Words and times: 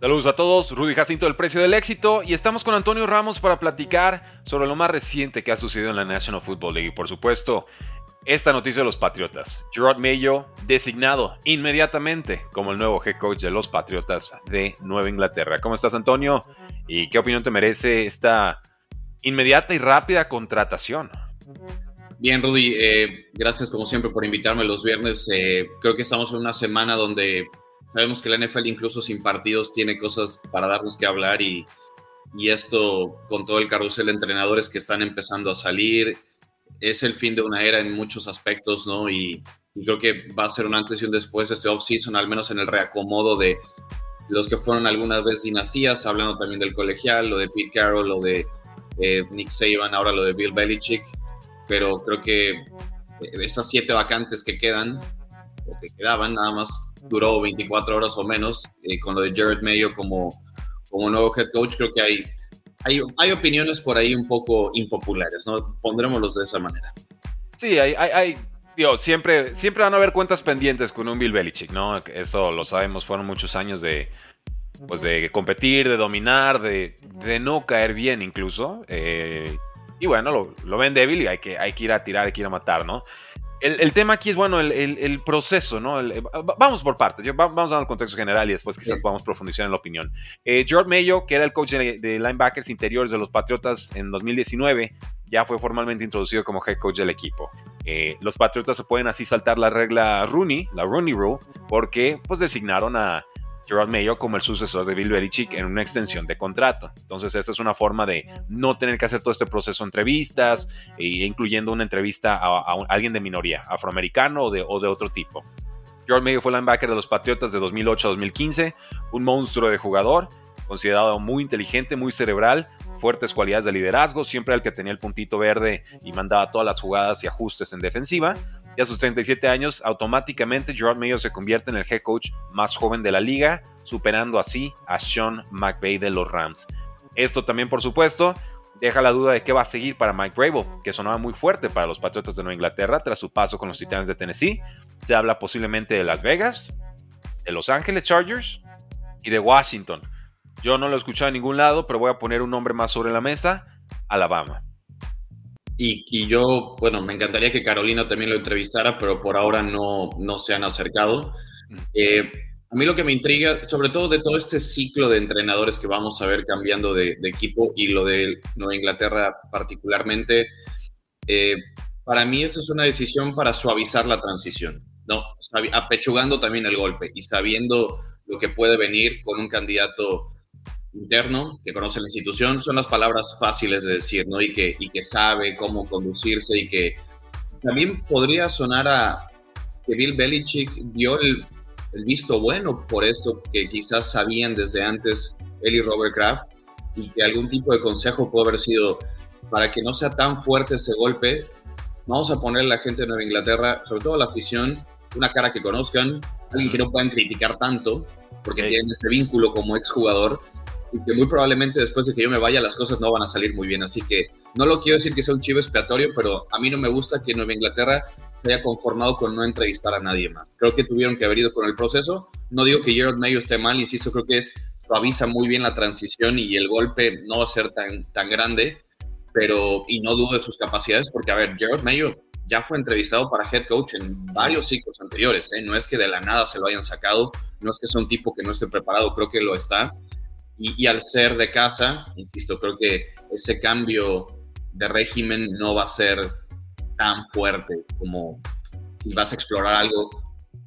Saludos 0.00 0.26
a 0.26 0.34
todos, 0.34 0.70
Rudy 0.70 0.94
Jacinto 0.94 1.26
del 1.26 1.34
Precio 1.34 1.60
del 1.60 1.74
Éxito 1.74 2.22
y 2.22 2.32
estamos 2.32 2.62
con 2.62 2.72
Antonio 2.72 3.04
Ramos 3.04 3.40
para 3.40 3.58
platicar 3.58 4.40
sobre 4.44 4.68
lo 4.68 4.76
más 4.76 4.92
reciente 4.92 5.42
que 5.42 5.50
ha 5.50 5.56
sucedido 5.56 5.90
en 5.90 5.96
la 5.96 6.04
National 6.04 6.40
Football 6.40 6.74
League 6.74 6.90
y 6.90 6.92
por 6.92 7.08
supuesto 7.08 7.66
esta 8.24 8.52
noticia 8.52 8.82
de 8.82 8.84
los 8.84 8.96
Patriotas. 8.96 9.66
Gerard 9.72 9.98
Mayo 9.98 10.46
designado 10.68 11.36
inmediatamente 11.42 12.42
como 12.52 12.70
el 12.70 12.78
nuevo 12.78 13.02
head 13.04 13.18
coach 13.18 13.40
de 13.40 13.50
los 13.50 13.66
Patriotas 13.66 14.40
de 14.48 14.76
Nueva 14.78 15.08
Inglaterra. 15.08 15.58
¿Cómo 15.58 15.74
estás 15.74 15.94
Antonio? 15.94 16.44
¿Y 16.86 17.10
qué 17.10 17.18
opinión 17.18 17.42
te 17.42 17.50
merece 17.50 18.06
esta 18.06 18.62
inmediata 19.22 19.74
y 19.74 19.78
rápida 19.78 20.28
contratación? 20.28 21.10
Bien, 22.20 22.40
Rudy, 22.40 22.76
eh, 22.78 23.30
gracias 23.34 23.68
como 23.68 23.84
siempre 23.84 24.12
por 24.12 24.24
invitarme 24.24 24.62
los 24.62 24.84
viernes. 24.84 25.28
Eh, 25.32 25.66
creo 25.80 25.96
que 25.96 26.02
estamos 26.02 26.30
en 26.30 26.36
una 26.36 26.52
semana 26.52 26.94
donde 26.94 27.48
Sabemos 27.92 28.20
que 28.20 28.28
la 28.28 28.38
NFL 28.38 28.66
incluso 28.66 29.00
sin 29.00 29.22
partidos 29.22 29.72
tiene 29.72 29.98
cosas 29.98 30.40
para 30.52 30.68
darnos 30.68 30.96
que 30.96 31.06
hablar 31.06 31.40
y, 31.40 31.66
y 32.36 32.50
esto 32.50 33.16
con 33.28 33.46
todo 33.46 33.58
el 33.58 33.68
carrusel 33.68 34.06
de 34.06 34.12
entrenadores 34.12 34.68
que 34.68 34.78
están 34.78 35.02
empezando 35.02 35.50
a 35.50 35.54
salir, 35.54 36.16
es 36.80 37.02
el 37.02 37.14
fin 37.14 37.34
de 37.34 37.42
una 37.42 37.62
era 37.62 37.80
en 37.80 37.92
muchos 37.92 38.28
aspectos, 38.28 38.86
¿no? 38.86 39.08
Y, 39.08 39.42
creo 39.84 40.00
que 40.00 40.26
va 40.32 40.46
a 40.46 40.50
ser 40.50 40.66
un 40.66 40.74
antes 40.74 41.00
y 41.00 41.04
un 41.04 41.12
después 41.12 41.52
este 41.52 41.68
off-season, 41.68 42.16
al 42.16 42.26
menos 42.26 42.50
en 42.50 42.58
el 42.58 42.66
reacomodo 42.66 43.36
de 43.36 43.58
los 44.28 44.48
que 44.48 44.56
fueron 44.56 44.88
algunas 44.88 45.22
veces 45.22 45.44
dinastías, 45.44 46.04
hablando 46.04 46.36
también 46.36 46.58
del 46.58 46.74
colegial, 46.74 47.28
lo 47.28 47.38
de 47.38 47.48
Pete 47.48 47.70
Carroll, 47.74 48.08
lo 48.08 48.20
de 48.20 48.44
eh, 48.98 49.22
Nick 49.30 49.50
Saban, 49.50 49.94
ahora 49.94 50.10
lo 50.10 50.24
de 50.24 50.32
Bill 50.32 50.50
Belichick, 50.50 51.04
pero 51.68 51.98
creo 51.98 52.20
que 52.20 52.50
eh, 52.50 52.64
esas 53.34 53.68
siete 53.70 53.92
vacantes 53.92 54.42
que 54.42 54.58
quedan 54.58 54.98
que 55.80 55.88
quedaban, 55.96 56.34
nada 56.34 56.52
más 56.52 56.92
duró 57.08 57.40
24 57.40 57.96
horas 57.96 58.14
o 58.16 58.24
menos, 58.24 58.64
eh, 58.82 58.98
con 59.00 59.14
lo 59.14 59.22
de 59.22 59.32
Jared 59.34 59.62
Mayo 59.62 59.94
como, 59.94 60.34
como 60.90 61.10
nuevo 61.10 61.32
head 61.36 61.48
coach, 61.52 61.76
creo 61.76 61.92
que 61.94 62.02
hay, 62.02 62.22
hay, 62.84 63.00
hay 63.16 63.32
opiniones 63.32 63.80
por 63.80 63.96
ahí 63.96 64.14
un 64.14 64.26
poco 64.26 64.70
impopulares, 64.74 65.46
¿no? 65.46 65.78
Pondrémoslos 65.80 66.34
de 66.34 66.44
esa 66.44 66.58
manera. 66.58 66.92
Sí, 67.56 67.78
hay, 67.78 67.94
hay, 67.94 68.36
digo, 68.76 68.96
siempre, 68.96 69.54
siempre 69.56 69.82
van 69.82 69.94
a 69.94 69.96
haber 69.96 70.12
cuentas 70.12 70.42
pendientes 70.42 70.92
con 70.92 71.08
un 71.08 71.18
Bill 71.18 71.32
Belichick, 71.32 71.72
¿no? 71.72 71.96
Eso 71.98 72.52
lo 72.52 72.64
sabemos, 72.64 73.04
fueron 73.04 73.26
muchos 73.26 73.56
años 73.56 73.80
de, 73.80 74.08
pues 74.86 75.02
de 75.02 75.30
competir, 75.30 75.88
de 75.88 75.96
dominar, 75.96 76.60
de, 76.60 76.96
de 77.02 77.40
no 77.40 77.66
caer 77.66 77.94
bien 77.94 78.22
incluso. 78.22 78.84
Eh, 78.86 79.58
y 79.98 80.06
bueno, 80.06 80.30
lo, 80.30 80.54
lo, 80.64 80.78
ven 80.78 80.94
débil 80.94 81.22
y 81.22 81.26
hay 81.26 81.38
que, 81.38 81.58
hay 81.58 81.72
que 81.72 81.84
ir 81.84 81.92
a 81.92 82.04
tirar, 82.04 82.26
hay 82.26 82.32
que 82.32 82.40
ir 82.40 82.46
a 82.46 82.50
matar, 82.50 82.86
¿no? 82.86 83.04
El, 83.60 83.92
tema 83.92 84.14
aquí 84.14 84.30
es, 84.30 84.36
bueno, 84.36 84.60
el, 84.60 85.22
proceso, 85.24 85.80
¿no? 85.80 86.00
Eh, 86.00 86.22
vamos 86.58 86.82
por 86.82 86.96
partes. 86.96 87.26
vamos 87.34 87.70
a 87.70 87.74
dar 87.74 87.82
el 87.82 87.88
contexto 87.88 88.16
general 88.16 88.48
y 88.48 88.52
después 88.52 88.78
quizás 88.78 89.00
podamos 89.00 89.22
profundizar 89.22 89.64
en 89.64 89.72
la 89.72 89.78
opinión. 89.78 90.12
Eh, 90.44 90.64
George 90.66 90.88
Mayo, 90.88 91.26
que 91.26 91.34
era 91.34 91.44
el 91.44 91.52
coach 91.52 91.72
de, 91.72 91.98
linebackers 92.18 92.68
interiores 92.70 93.10
de 93.10 93.18
los 93.18 93.30
Patriotas 93.30 93.94
en 93.96 94.10
2019, 94.10 94.94
ya 95.26 95.44
fue 95.44 95.58
formalmente 95.58 96.04
introducido 96.04 96.44
como 96.44 96.62
head 96.64 96.78
coach 96.78 96.98
del 96.98 97.10
equipo. 97.10 97.50
Eh, 97.84 98.16
los 98.20 98.36
Patriotas 98.36 98.76
se 98.76 98.84
pueden 98.84 99.08
así 99.08 99.24
saltar 99.24 99.58
la 99.58 99.70
regla 99.70 100.24
Rooney, 100.26 100.68
la 100.74 100.84
Rooney 100.84 101.14
Rule, 101.14 101.38
porque 101.68 102.20
pues 102.26 102.40
designaron 102.40 102.96
a, 102.96 103.24
Gerard 103.68 103.88
Mayo 103.88 104.18
como 104.18 104.36
el 104.36 104.42
sucesor 104.42 104.86
de 104.86 104.94
Bill 104.94 105.10
Belichick 105.10 105.52
en 105.52 105.66
una 105.66 105.82
extensión 105.82 106.26
de 106.26 106.38
contrato. 106.38 106.90
Entonces, 106.96 107.34
esta 107.34 107.52
es 107.52 107.58
una 107.58 107.74
forma 107.74 108.06
de 108.06 108.26
no 108.48 108.78
tener 108.78 108.96
que 108.96 109.04
hacer 109.04 109.20
todo 109.20 109.30
este 109.30 109.46
proceso 109.46 109.84
de 109.84 109.88
entrevistas, 109.88 110.68
e 110.96 111.06
incluyendo 111.06 111.70
una 111.70 111.82
entrevista 111.82 112.36
a, 112.36 112.76
alguien 112.88 113.12
de 113.12 113.20
minoría, 113.20 113.62
afroamericano 113.68 114.44
o 114.44 114.50
de, 114.50 114.62
otro 114.62 115.10
tipo. 115.10 115.44
Gerard 116.06 116.22
Mayo 116.22 116.40
fue 116.40 116.52
linebacker 116.52 116.88
de 116.88 116.94
los 116.96 117.06
Patriotas 117.06 117.52
de 117.52 117.58
2008 117.58 118.08
a 118.08 118.10
2015, 118.10 118.74
un 119.12 119.24
monstruo 119.24 119.68
de 119.68 119.76
jugador, 119.76 120.28
considerado 120.66 121.18
muy 121.18 121.42
inteligente, 121.42 121.96
muy 121.96 122.12
cerebral, 122.12 122.68
fuertes 122.98 123.34
cualidades 123.34 123.66
de 123.66 123.72
liderazgo, 123.72 124.24
siempre 124.24 124.54
el 124.54 124.62
que 124.62 124.72
tenía 124.72 124.92
el 124.92 124.98
puntito 124.98 125.38
verde 125.38 125.84
y 126.02 126.12
mandaba 126.12 126.50
todas 126.50 126.64
las 126.64 126.80
jugadas 126.80 127.22
y 127.22 127.26
ajustes 127.26 127.72
en 127.72 127.80
defensiva, 127.80 128.34
y 128.78 128.80
a 128.80 128.84
sus 128.84 129.00
37 129.00 129.48
años, 129.48 129.82
automáticamente 129.84 130.72
Gerard 130.72 130.96
Mayo 130.96 131.18
se 131.18 131.32
convierte 131.32 131.72
en 131.72 131.78
el 131.78 131.86
head 131.90 132.00
coach 132.00 132.30
más 132.52 132.76
joven 132.76 133.02
de 133.02 133.10
la 133.10 133.20
liga, 133.20 133.60
superando 133.82 134.38
así 134.38 134.72
a 134.86 135.00
Sean 135.00 135.44
McVay 135.50 135.98
de 135.98 136.10
los 136.10 136.30
Rams. 136.30 136.64
Esto 137.16 137.44
también, 137.44 137.68
por 137.68 137.82
supuesto, 137.82 138.34
deja 138.80 139.02
la 139.02 139.10
duda 139.10 139.32
de 139.32 139.42
qué 139.42 139.52
va 139.52 139.62
a 139.62 139.64
seguir 139.64 139.98
para 139.98 140.12
Mike 140.12 140.36
Bravo, 140.36 140.80
que 140.84 140.92
sonaba 140.92 141.18
muy 141.18 141.32
fuerte 141.34 141.68
para 141.68 141.88
los 141.88 141.98
Patriotas 141.98 142.36
de 142.36 142.44
Nueva 142.44 142.54
Inglaterra 142.54 143.00
tras 143.00 143.18
su 143.18 143.32
paso 143.32 143.58
con 143.58 143.66
los 143.66 143.78
Titanes 143.78 144.06
de 144.06 144.14
Tennessee. 144.14 144.60
Se 145.04 145.12
habla 145.12 145.40
posiblemente 145.40 145.94
de 145.94 146.04
Las 146.04 146.22
Vegas, 146.22 146.72
de 147.42 147.50
Los 147.50 147.68
Ángeles 147.70 148.04
Chargers 148.04 148.62
y 149.24 149.30
de 149.30 149.40
Washington. 149.40 150.02
Yo 150.62 150.78
no 150.78 150.86
lo 150.86 150.94
he 150.94 150.98
escuchado 150.98 151.26
en 151.26 151.34
ningún 151.34 151.56
lado, 151.56 151.88
pero 151.88 151.98
voy 151.98 152.12
a 152.12 152.20
poner 152.20 152.42
un 152.42 152.50
nombre 152.50 152.74
más 152.74 152.92
sobre 152.92 153.10
la 153.10 153.20
mesa, 153.20 153.66
Alabama. 154.06 154.62
Y, 155.80 156.26
yo, 156.26 156.74
bueno, 156.80 157.00
me 157.02 157.14
encantaría 157.14 157.52
que 157.52 157.62
Carolina 157.62 158.08
también 158.08 158.30
lo 158.30 158.36
entrevistara, 158.36 158.98
pero 158.98 159.22
por 159.22 159.36
ahora 159.36 159.62
no, 159.62 160.10
no 160.18 160.38
se 160.40 160.52
han 160.52 160.64
acercado. 160.64 161.32
Eh, 161.94 162.28
a 162.70 162.74
mí 162.74 162.84
lo 162.84 162.96
que 162.96 163.04
me 163.04 163.12
intriga, 163.12 163.62
sobre 163.62 163.90
todo 163.90 164.08
de 164.08 164.18
todo 164.18 164.36
este 164.36 164.58
ciclo 164.58 165.08
de 165.08 165.18
entrenadores 165.18 165.78
que 165.78 165.86
vamos 165.86 166.20
a 166.20 166.26
ver 166.26 166.44
cambiando 166.44 166.92
de, 166.92 167.16
equipo 167.22 167.72
y 167.76 167.88
lo 167.88 168.04
de 168.04 168.40
Nueva 168.56 168.74
Inglaterra 168.74 169.36
particularmente, 169.52 170.48
eh, 171.28 171.56
para 172.02 172.24
mí 172.24 172.42
eso 172.42 172.58
es 172.58 172.68
una 172.70 172.82
decisión 172.82 173.36
para 173.36 173.52
suavizar 173.52 174.04
la 174.04 174.20
transición, 174.20 174.82
¿no? 175.06 175.22
Apechugando 175.72 176.40
también 176.40 176.66
el 176.66 176.76
golpe 176.76 177.12
y 177.14 177.22
sabiendo 177.22 177.98
lo 178.26 178.38
que 178.40 178.48
puede 178.48 178.76
venir 178.76 179.22
con 179.22 179.38
un 179.38 179.48
candidato 179.48 180.32
interno, 180.94 181.60
que 181.64 181.72
conoce 181.72 182.00
la 182.00 182.06
institución, 182.06 182.62
son 182.62 182.76
las 182.76 182.86
palabras 182.86 183.36
fáciles 183.38 183.84
de 183.84 183.94
decir, 183.94 184.26
¿no? 184.26 184.40
Y 184.40 184.52
que, 184.52 184.76
y 184.78 184.90
que 184.90 185.02
sabe 185.02 185.56
cómo 185.56 185.86
conducirse 185.86 186.58
y 186.58 186.68
que 186.68 186.96
también 187.62 188.02
podría 188.04 188.48
sonar 188.48 188.88
a 188.88 189.28
que 189.86 189.94
Bill 189.94 190.16
Belichick 190.16 190.70
dio 190.92 191.18
el, 191.20 191.44
visto 192.04 192.38
bueno 192.38 192.86
por 192.86 193.02
eso 193.02 193.42
que 193.50 193.66
quizás 193.68 194.12
sabían 194.12 194.54
desde 194.54 194.82
antes 194.82 195.34
él 195.62 195.76
y 195.76 195.80
Robert 195.80 196.14
Kraft 196.14 196.42
y 196.96 197.08
que 197.10 197.22
algún 197.22 197.48
tipo 197.48 197.72
de 197.72 197.80
consejo 197.80 198.30
puede 198.30 198.48
haber 198.48 198.60
sido 198.60 198.98
para 199.50 199.70
que 199.72 199.82
no 199.82 199.94
sea 199.94 200.10
tan 200.10 200.42
fuerte 200.42 200.76
ese 200.76 200.92
golpe, 200.98 201.46
vamos 202.06 202.30
a 202.30 202.38
poner 202.38 202.62
a 202.64 202.66
la 202.66 202.78
gente 202.78 203.02
de 203.02 203.08
Nueva 203.08 203.22
Inglaterra, 203.22 203.82
sobre 203.86 204.02
todo 204.02 204.14
a 204.14 204.18
la 204.18 204.24
afición, 204.26 204.84
una 205.16 205.32
cara 205.32 205.50
que 205.52 205.62
conozcan, 205.62 206.20
alguien 206.52 206.70
que 206.70 206.78
no 206.78 206.90
puedan 206.90 207.08
criticar 207.08 207.56
tanto, 207.56 208.04
porque 208.44 208.64
tienen 208.64 208.90
ese 208.92 209.08
vínculo 209.08 209.52
como 209.52 209.76
exjugador, 209.76 210.40
y 210.92 211.04
que 211.04 211.14
muy 211.14 211.26
probablemente 211.26 211.80
después 211.80 212.06
de 212.06 212.14
que 212.14 212.22
yo 212.22 212.30
me 212.30 212.38
vaya 212.38 212.60
las 212.60 212.76
cosas 212.76 213.00
no 213.00 213.12
van 213.12 213.22
a 213.22 213.28
salir 213.28 213.54
muy 213.54 213.68
bien. 213.68 213.82
Así 213.82 214.00
que 214.02 214.26
no 214.54 214.66
lo 214.66 214.80
quiero 214.80 214.96
decir 214.96 215.14
que 215.14 215.22
sea 215.22 215.34
un 215.34 215.40
chivo 215.40 215.58
expiatorio, 215.58 216.10
pero 216.14 216.46
a 216.50 216.58
mí 216.58 216.70
no 216.70 216.78
me 216.78 216.88
gusta 216.88 217.22
que 217.22 217.34
Nueva 217.34 217.52
Inglaterra 217.52 218.04
se 218.42 218.52
haya 218.52 218.62
conformado 218.62 219.16
con 219.16 219.34
no 219.34 219.44
entrevistar 219.44 219.94
a 219.94 220.00
nadie 220.00 220.28
más. 220.28 220.50
Creo 220.56 220.74
que 220.74 220.84
tuvieron 220.84 221.16
que 221.16 221.24
haber 221.24 221.38
ido 221.38 221.52
con 221.52 221.66
el 221.66 221.74
proceso. 221.74 222.28
No 222.50 222.64
digo 222.64 222.82
que 222.82 222.92
Gerard 222.92 223.16
Mayo 223.16 223.38
esté 223.38 223.58
mal, 223.58 223.78
insisto, 223.78 224.12
creo 224.12 224.26
que 224.26 224.38
es 224.38 224.54
suaviza 224.86 225.26
muy 225.26 225.48
bien 225.48 225.62
la 225.62 225.74
transición 225.74 226.38
y 226.38 226.56
el 226.56 226.68
golpe 226.68 227.22
no 227.26 227.38
va 227.38 227.44
a 227.44 227.48
ser 227.48 227.70
tan, 227.70 228.04
tan 228.12 228.30
grande, 228.30 228.78
pero 229.34 229.84
y 229.86 230.00
no 230.00 230.14
dudo 230.14 230.32
de 230.32 230.40
sus 230.40 230.56
capacidades 230.56 231.10
porque, 231.12 231.30
a 231.30 231.34
ver, 231.34 231.56
Gerard 231.58 231.82
Mayo 231.82 232.16
ya 232.46 232.62
fue 232.62 232.78
entrevistado 232.78 233.30
para 233.30 233.48
head 233.52 233.66
coach 233.68 233.94
en 233.94 234.24
varios 234.32 234.66
ciclos 234.66 234.98
anteriores, 235.00 235.52
¿eh? 235.52 235.60
no 235.60 235.76
es 235.76 235.86
que 235.86 235.98
de 235.98 236.08
la 236.08 236.20
nada 236.20 236.46
se 236.46 236.58
lo 236.58 236.66
hayan 236.66 236.82
sacado, 236.82 237.30
no 237.60 237.72
es 237.72 237.78
que 237.78 237.86
sea 237.86 238.00
un 238.00 238.08
tipo 238.08 238.34
que 238.34 238.42
no 238.42 238.52
esté 238.52 238.66
preparado, 238.68 239.14
creo 239.14 239.30
que 239.30 239.42
lo 239.42 239.54
está 239.54 239.92
y, 240.58 240.86
al 240.86 241.00
ser 241.00 241.36
de 241.36 241.50
casa, 241.50 242.06
insisto, 242.16 242.58
creo 242.58 242.76
que 242.78 243.14
ese 243.32 243.60
cambio 243.60 244.26
de 244.72 244.88
régimen 244.88 245.48
no 245.52 245.74
va 245.74 245.84
a 245.84 245.88
ser 245.88 246.18
tan 246.96 247.24
fuerte 247.28 247.74
como 247.98 248.40
si 249.02 249.14
vas 249.14 249.32
a 249.32 249.36
explorar 249.36 249.74
algo 249.74 250.10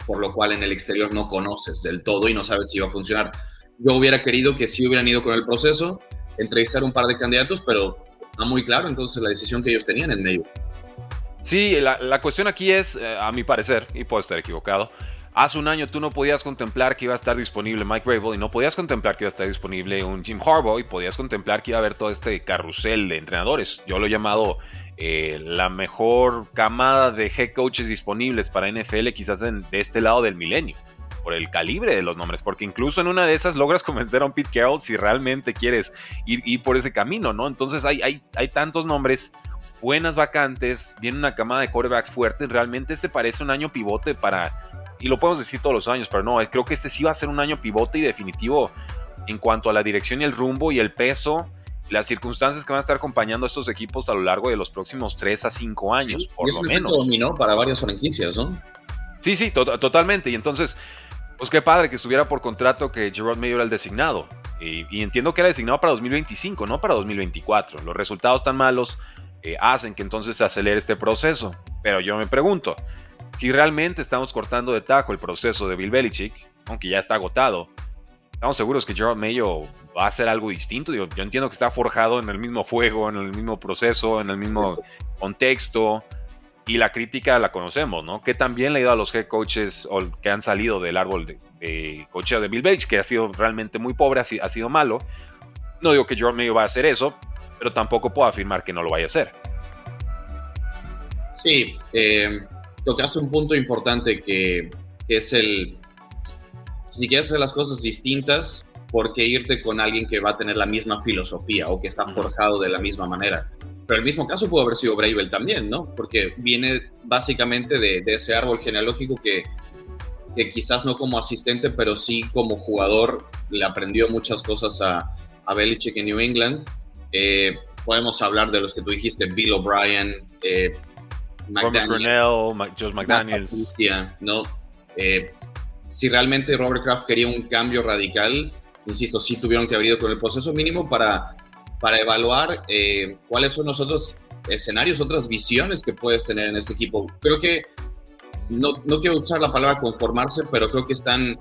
por 0.06 0.20
lo 0.20 0.34
cual 0.34 0.54
en 0.54 0.64
el 0.64 0.72
exterior 0.72 1.14
no 1.14 1.28
conoces 1.28 1.82
del 1.84 2.04
todo 2.04 2.28
y 2.28 2.34
no 2.34 2.44
sabes 2.44 2.72
si 2.72 2.80
va 2.80 2.88
a 2.88 2.92
funcionar. 2.92 3.32
Yo 3.80 3.96
hubiera 3.96 4.24
querido 4.24 4.56
que 4.58 4.68
sí 4.68 4.86
hubieran 4.86 5.08
ido 5.08 5.24
con 5.24 5.34
el 5.34 5.46
proceso, 5.46 6.00
entrevistar 6.38 6.84
un 6.84 6.92
par 6.92 7.06
de 7.06 7.18
candidatos, 7.18 7.62
pero 7.66 7.98
está 8.24 8.46
muy 8.46 8.64
claro 8.64 8.88
entonces 8.88 9.22
la 9.22 9.30
decisión 9.30 9.64
que 9.64 9.72
ellos 9.72 9.86
tenían 9.86 10.12
en 10.12 10.24
medio. 10.24 10.44
Sí, 11.44 11.80
la, 11.80 12.22
cuestión 12.22 12.48
aquí 12.48 12.72
es, 12.72 12.96
eh, 12.96 13.18
a 13.20 13.32
mi 13.32 13.44
parecer, 13.44 13.88
y 13.94 14.04
puedo 14.04 14.22
estar 14.22 14.38
equivocado, 14.38 14.92
Hace 15.34 15.58
un 15.58 15.70
año 15.70 15.88
tú 15.88 16.02
no 16.02 16.10
podías 16.10 16.44
contemplar 16.44 16.98
que 16.98 17.06
iba 17.06 17.14
a 17.14 17.16
estar 17.16 17.38
disponible 17.38 17.86
Mike 17.86 18.04
Rabel 18.06 18.36
y 18.36 18.38
no 18.38 18.52
podías 18.52 18.76
contemplar 18.76 19.16
que 19.16 19.24
iba 19.24 19.30
a 19.30 19.34
estar 19.34 19.48
disponible 19.48 20.04
un 20.04 20.26
Jim 20.26 20.42
Harbaugh 20.42 20.78
y 20.78 20.84
podías 20.84 21.16
contemplar 21.16 21.64
que 21.64 21.72
iba 21.72 21.78
a 21.78 21.80
haber 21.80 21.94
todo 21.94 22.10
este 22.10 22.42
carrusel 22.42 23.08
de 23.08 23.16
entrenadores. 23.16 23.82
Yo 23.88 23.98
lo 23.98 24.08
he 24.08 24.10
llamado 24.10 24.58
eh, 24.98 25.40
la 25.42 25.70
mejor 25.70 26.48
camada 26.54 27.12
de 27.12 27.28
head 27.28 27.54
coaches 27.54 27.88
disponibles 27.88 28.50
para 28.50 28.70
NFL 28.70 29.08
quizás 29.16 29.40
de 29.40 29.64
este 29.72 30.02
lado 30.02 30.22
del 30.22 30.36
milenio 30.36 30.76
por 31.24 31.34
el 31.34 31.50
calibre 31.50 31.96
de 31.96 32.02
los 32.02 32.18
nombres, 32.18 32.42
porque 32.42 32.66
incluso 32.66 33.00
en 33.00 33.08
una 33.08 33.26
de 33.26 33.34
esas 33.34 33.56
logras 33.56 33.84
convencer 33.84 34.24
a 34.24 34.26
un 34.26 34.34
Pete 34.34 34.50
Carroll 34.54 34.82
si 34.82 34.98
realmente 34.98 35.54
quieres 35.54 35.94
ir, 36.26 36.62
por 36.64 36.78
ese 36.78 36.92
camino, 36.92 37.32
¿no? 37.32 37.48
Entonces 37.48 37.86
hay, 37.86 38.02
hay, 38.02 38.22
hay 38.36 38.48
tantos 38.50 38.86
nombres, 38.86 39.32
buenas 39.81 40.16
vacantes, 40.16 40.95
viene 41.01 41.18
una 41.18 41.36
camada 41.36 41.62
de 41.62 41.69
quarterbacks 41.69 42.12
fuertes, 42.12 42.50
realmente 42.50 42.94
este 42.94 43.10
parece 43.10 43.44
un 43.44 43.50
año 43.50 43.72
pivote 43.72 44.16
para 44.16 44.69
y 45.00 45.07
lo 45.07 45.18
podemos 45.18 45.39
decir 45.39 45.60
todos 45.60 45.74
los 45.74 45.88
años, 45.88 46.07
pero 46.10 46.22
no, 46.22 46.38
creo 46.50 46.63
que 46.63 46.75
este 46.75 46.89
sí 46.89 47.04
va 47.04 47.12
a 47.12 47.16
ser 47.16 47.28
un 47.28 47.39
año 47.39 47.60
pivote 47.60 47.98
y 47.98 48.01
definitivo 48.01 48.72
en 49.28 49.39
cuanto 49.39 49.69
a 49.69 49.74
la 49.74 49.81
dirección 49.81 50.22
y 50.22 50.25
el 50.25 50.31
rumbo 50.31 50.72
y 50.72 50.80
el 50.80 50.94
peso, 50.94 51.48
las 51.89 52.06
circunstancias 52.06 52.63
que 52.63 52.72
van 52.72 52.78
a 52.78 52.81
estar 52.81 52.95
acompañando 52.95 53.45
a 53.45 53.48
estos 53.48 53.68
equipos 53.68 54.07
a 54.10 54.13
lo 54.13 54.22
largo 54.22 54.50
de 54.50 54.56
los 54.56 54.69
próximos 54.69 55.16
3 55.16 55.45
a 55.45 55.51
5 55.51 55.95
años, 55.95 56.27
por 56.36 56.54
lo 56.54 56.62
menos. 56.62 56.92
dominó 56.92 57.36
para 57.36 57.56
varias 57.56 57.81
franquicias, 57.81 58.38
¿no? 58.38 58.57
Sí, 59.22 59.36
sí, 59.36 59.51
totalmente. 59.51 60.30
Y 60.30 60.36
entonces, 60.36 60.77
pues 61.38 61.50
qué 61.50 61.62
padre 61.62 61.89
que 61.89 61.95
estuviera 61.95 62.25
por 62.25 62.42
contrato 62.42 62.92
que 62.92 63.12
Gerard 63.13 63.38
Mayo 63.38 63.56
era 63.56 63.63
el 63.63 63.69
designado. 63.69 64.27
Y, 64.60 65.01
entiendo 65.01 65.34
que 65.34 65.42
era 65.42 65.48
designado 65.48 65.80
para 65.81 65.92
2025, 65.92 66.68
no 66.68 66.80
para 66.80 66.94
2024. 66.94 67.81
Los 67.84 67.95
resultados 67.95 68.44
tan 68.44 68.56
malos 68.56 69.00
eh, 69.44 69.58
hacen 69.60 69.94
que 69.94 70.04
entonces 70.04 70.38
se 70.38 70.44
acelere 70.44 70.78
este 70.78 70.96
proceso. 70.96 71.56
Pero 71.84 72.00
yo 72.00 72.18
me 72.18 72.28
pregunto, 72.28 72.76
si 73.38 73.52
realmente 73.52 74.02
estamos 74.02 74.34
cortando 74.34 74.74
de 74.74 74.82
tajo 74.82 75.12
el 75.12 75.20
proceso 75.20 75.68
de 75.68 75.76
Bill 75.76 75.90
Belichick, 75.90 76.34
aunque 76.68 76.90
ya 76.90 77.00
está 77.00 77.16
agotado, 77.16 77.70
estamos 78.34 78.56
seguros 78.58 78.86
que 78.86 78.94
Gerard 78.94 79.18
Mayo 79.18 79.64
va 79.98 80.06
a 80.06 80.08
hacer 80.08 80.28
algo 80.28 80.50
distinto. 80.50 80.94
Yo, 80.94 81.08
yo 81.10 81.24
entiendo 81.24 81.50
que 81.50 81.54
está 81.54 81.72
forjado 81.72 82.20
en 82.20 82.30
el 82.30 82.38
mismo 82.38 82.64
fuego, 82.64 83.10
en 83.10 83.18
el 83.18 83.34
mismo 83.34 83.60
proceso, 83.60 84.22
en 84.22 84.30
el 84.30 84.38
mismo 84.38 84.82
contexto. 85.20 86.04
Y 86.68 86.78
la 86.78 86.92
crítica 86.92 87.40
la 87.40 87.52
conocemos, 87.52 88.04
¿no? 88.04 88.22
Que 88.22 88.34
también 88.34 88.74
le 88.74 88.80
ha 88.80 88.82
ido 88.84 88.92
a 88.92 88.96
los 88.96 89.14
head 89.14 89.28
coaches 89.28 89.88
que 90.22 90.30
han 90.30 90.42
salido 90.42 90.80
del 90.80 90.96
árbol 90.96 91.26
de, 91.26 91.40
de 91.60 92.08
de 92.14 92.48
Bill 92.48 92.62
Belichick, 92.62 92.90
que 92.90 93.00
ha 93.00 93.04
sido 93.04 93.32
realmente 93.32 93.80
muy 93.80 93.94
pobre, 93.94 94.22
ha, 94.22 94.50
sido 94.50 94.70
malo. 94.70 95.00
No 95.82 95.92
digo 95.92 96.06
que 96.06 96.16
Gerard 96.16 96.36
Mayo 96.36 96.54
va 96.54 96.62
a 96.62 96.66
hacer 96.66 96.86
eso, 96.86 97.18
pero 97.62 97.72
tampoco 97.72 98.12
puedo 98.12 98.28
afirmar 98.28 98.63
que 98.63 98.74
no 98.74 98.81
lo 98.81 98.90
vaya 98.90 99.04
a 99.04 99.06
hacer. 99.06 99.31
Sí, 101.44 101.75
eh, 101.94 102.40
tocaste 102.84 103.19
un 103.19 103.30
punto 103.30 103.54
importante 103.54 104.19
que, 104.24 104.72
es 105.08 105.31
el, 105.31 105.78
si 106.90 107.08
quieres 107.08 107.28
hacer 107.28 107.40
las 107.40 107.54
cosas 107.54 107.84
distintas, 107.84 108.66
¿por 108.90 109.13
qué 109.13 109.25
irte 109.25 109.62
con 109.62 109.80
alguien 109.80 110.08
que 110.08 110.19
va 110.19 110.31
a 110.31 110.38
tener 110.38 110.58
la 110.58 110.66
misma 110.66 111.04
filosofía 111.04 111.68
o 111.68 111.80
que 111.80 111.90
está 111.90 112.08
forjado 112.08 112.58
de 112.58 112.69
la 112.69 112.80
misma 112.80 113.06
manera? 113.06 113.48
Pero 113.86 114.00
el 114.00 114.06
mismo 114.06 114.25
caso 114.25 114.50
pudo 114.50 114.63
haber 114.63 114.78
sido 114.78 114.96
Bravel 114.96 115.30
también, 115.30 115.69
¿no? 115.69 115.86
Porque 115.96 116.34
viene 116.38 116.90
básicamente 117.04 117.78
de, 117.78 118.02
ese 118.08 118.34
árbol 118.34 118.60
genealógico 118.60 119.18
que, 119.22 119.44
que, 120.36 120.50
quizás 120.50 120.84
no 120.84 120.98
como 120.98 121.19
asistente, 121.19 121.69
pero 121.69 121.96
sí 121.96 122.24
como 122.34 122.58
jugador 122.58 123.24
le 123.52 123.63
aprendió 123.63 124.10
muchas 124.10 124.42
cosas 124.42 124.81
a, 124.81 125.12
a 125.46 125.54
Belichick 125.54 125.96
en 125.98 126.06
New 126.08 126.19
England. 126.19 126.68
Eh, 127.12 127.56
podemos 127.86 128.22
hablar 128.22 128.52
de 128.52 128.62
los 128.62 128.74
que 128.74 128.81
tú 128.81 128.92
dijiste, 128.92 129.25
Bill 129.25 129.54
O'Brien, 129.54 130.16
eh, 130.44 130.74
McDaniel, 131.50 132.54
Josh 132.80 132.94
McDaniels. 132.94 133.75
¿no? 134.19 134.44
Eh, 134.96 135.31
si 135.90 136.10
realmente 136.10 136.56
Robert 136.58 136.84
Kraft 136.84 137.08
quería 137.08 137.28
un 137.28 137.44
cambio 137.44 137.81
radical, 137.81 138.52
insisto, 138.86 139.19
sí 139.19 139.38
tuvieron 139.38 139.68
que 139.68 139.75
haber 139.75 139.88
ido 139.88 139.98
con 139.98 140.12
el 140.12 140.19
proceso 140.19 140.54
mínimo 140.54 140.90
para, 140.90 141.36
para 141.80 142.00
evaluar 142.00 142.63
eh, 142.68 143.18
cuáles 143.28 143.54
son 143.54 143.66
los 143.66 143.80
otros 143.80 144.16
escenarios, 144.50 145.02
otras 145.02 145.28
visiones 145.28 145.81
que 145.81 145.94
puedes 145.94 146.24
tener 146.24 146.50
en 146.50 146.58
este 146.58 146.74
equipo. 146.74 147.08
Creo 147.19 147.40
que, 147.40 147.63
no, 148.50 148.74
no 148.86 149.02
quiero 149.02 149.19
usar 149.19 149.42
la 149.42 149.52
palabra 149.52 149.80
conformarse, 149.80 150.44
pero 150.52 150.69
creo 150.69 150.88
que 150.88 150.94
están 150.94 151.38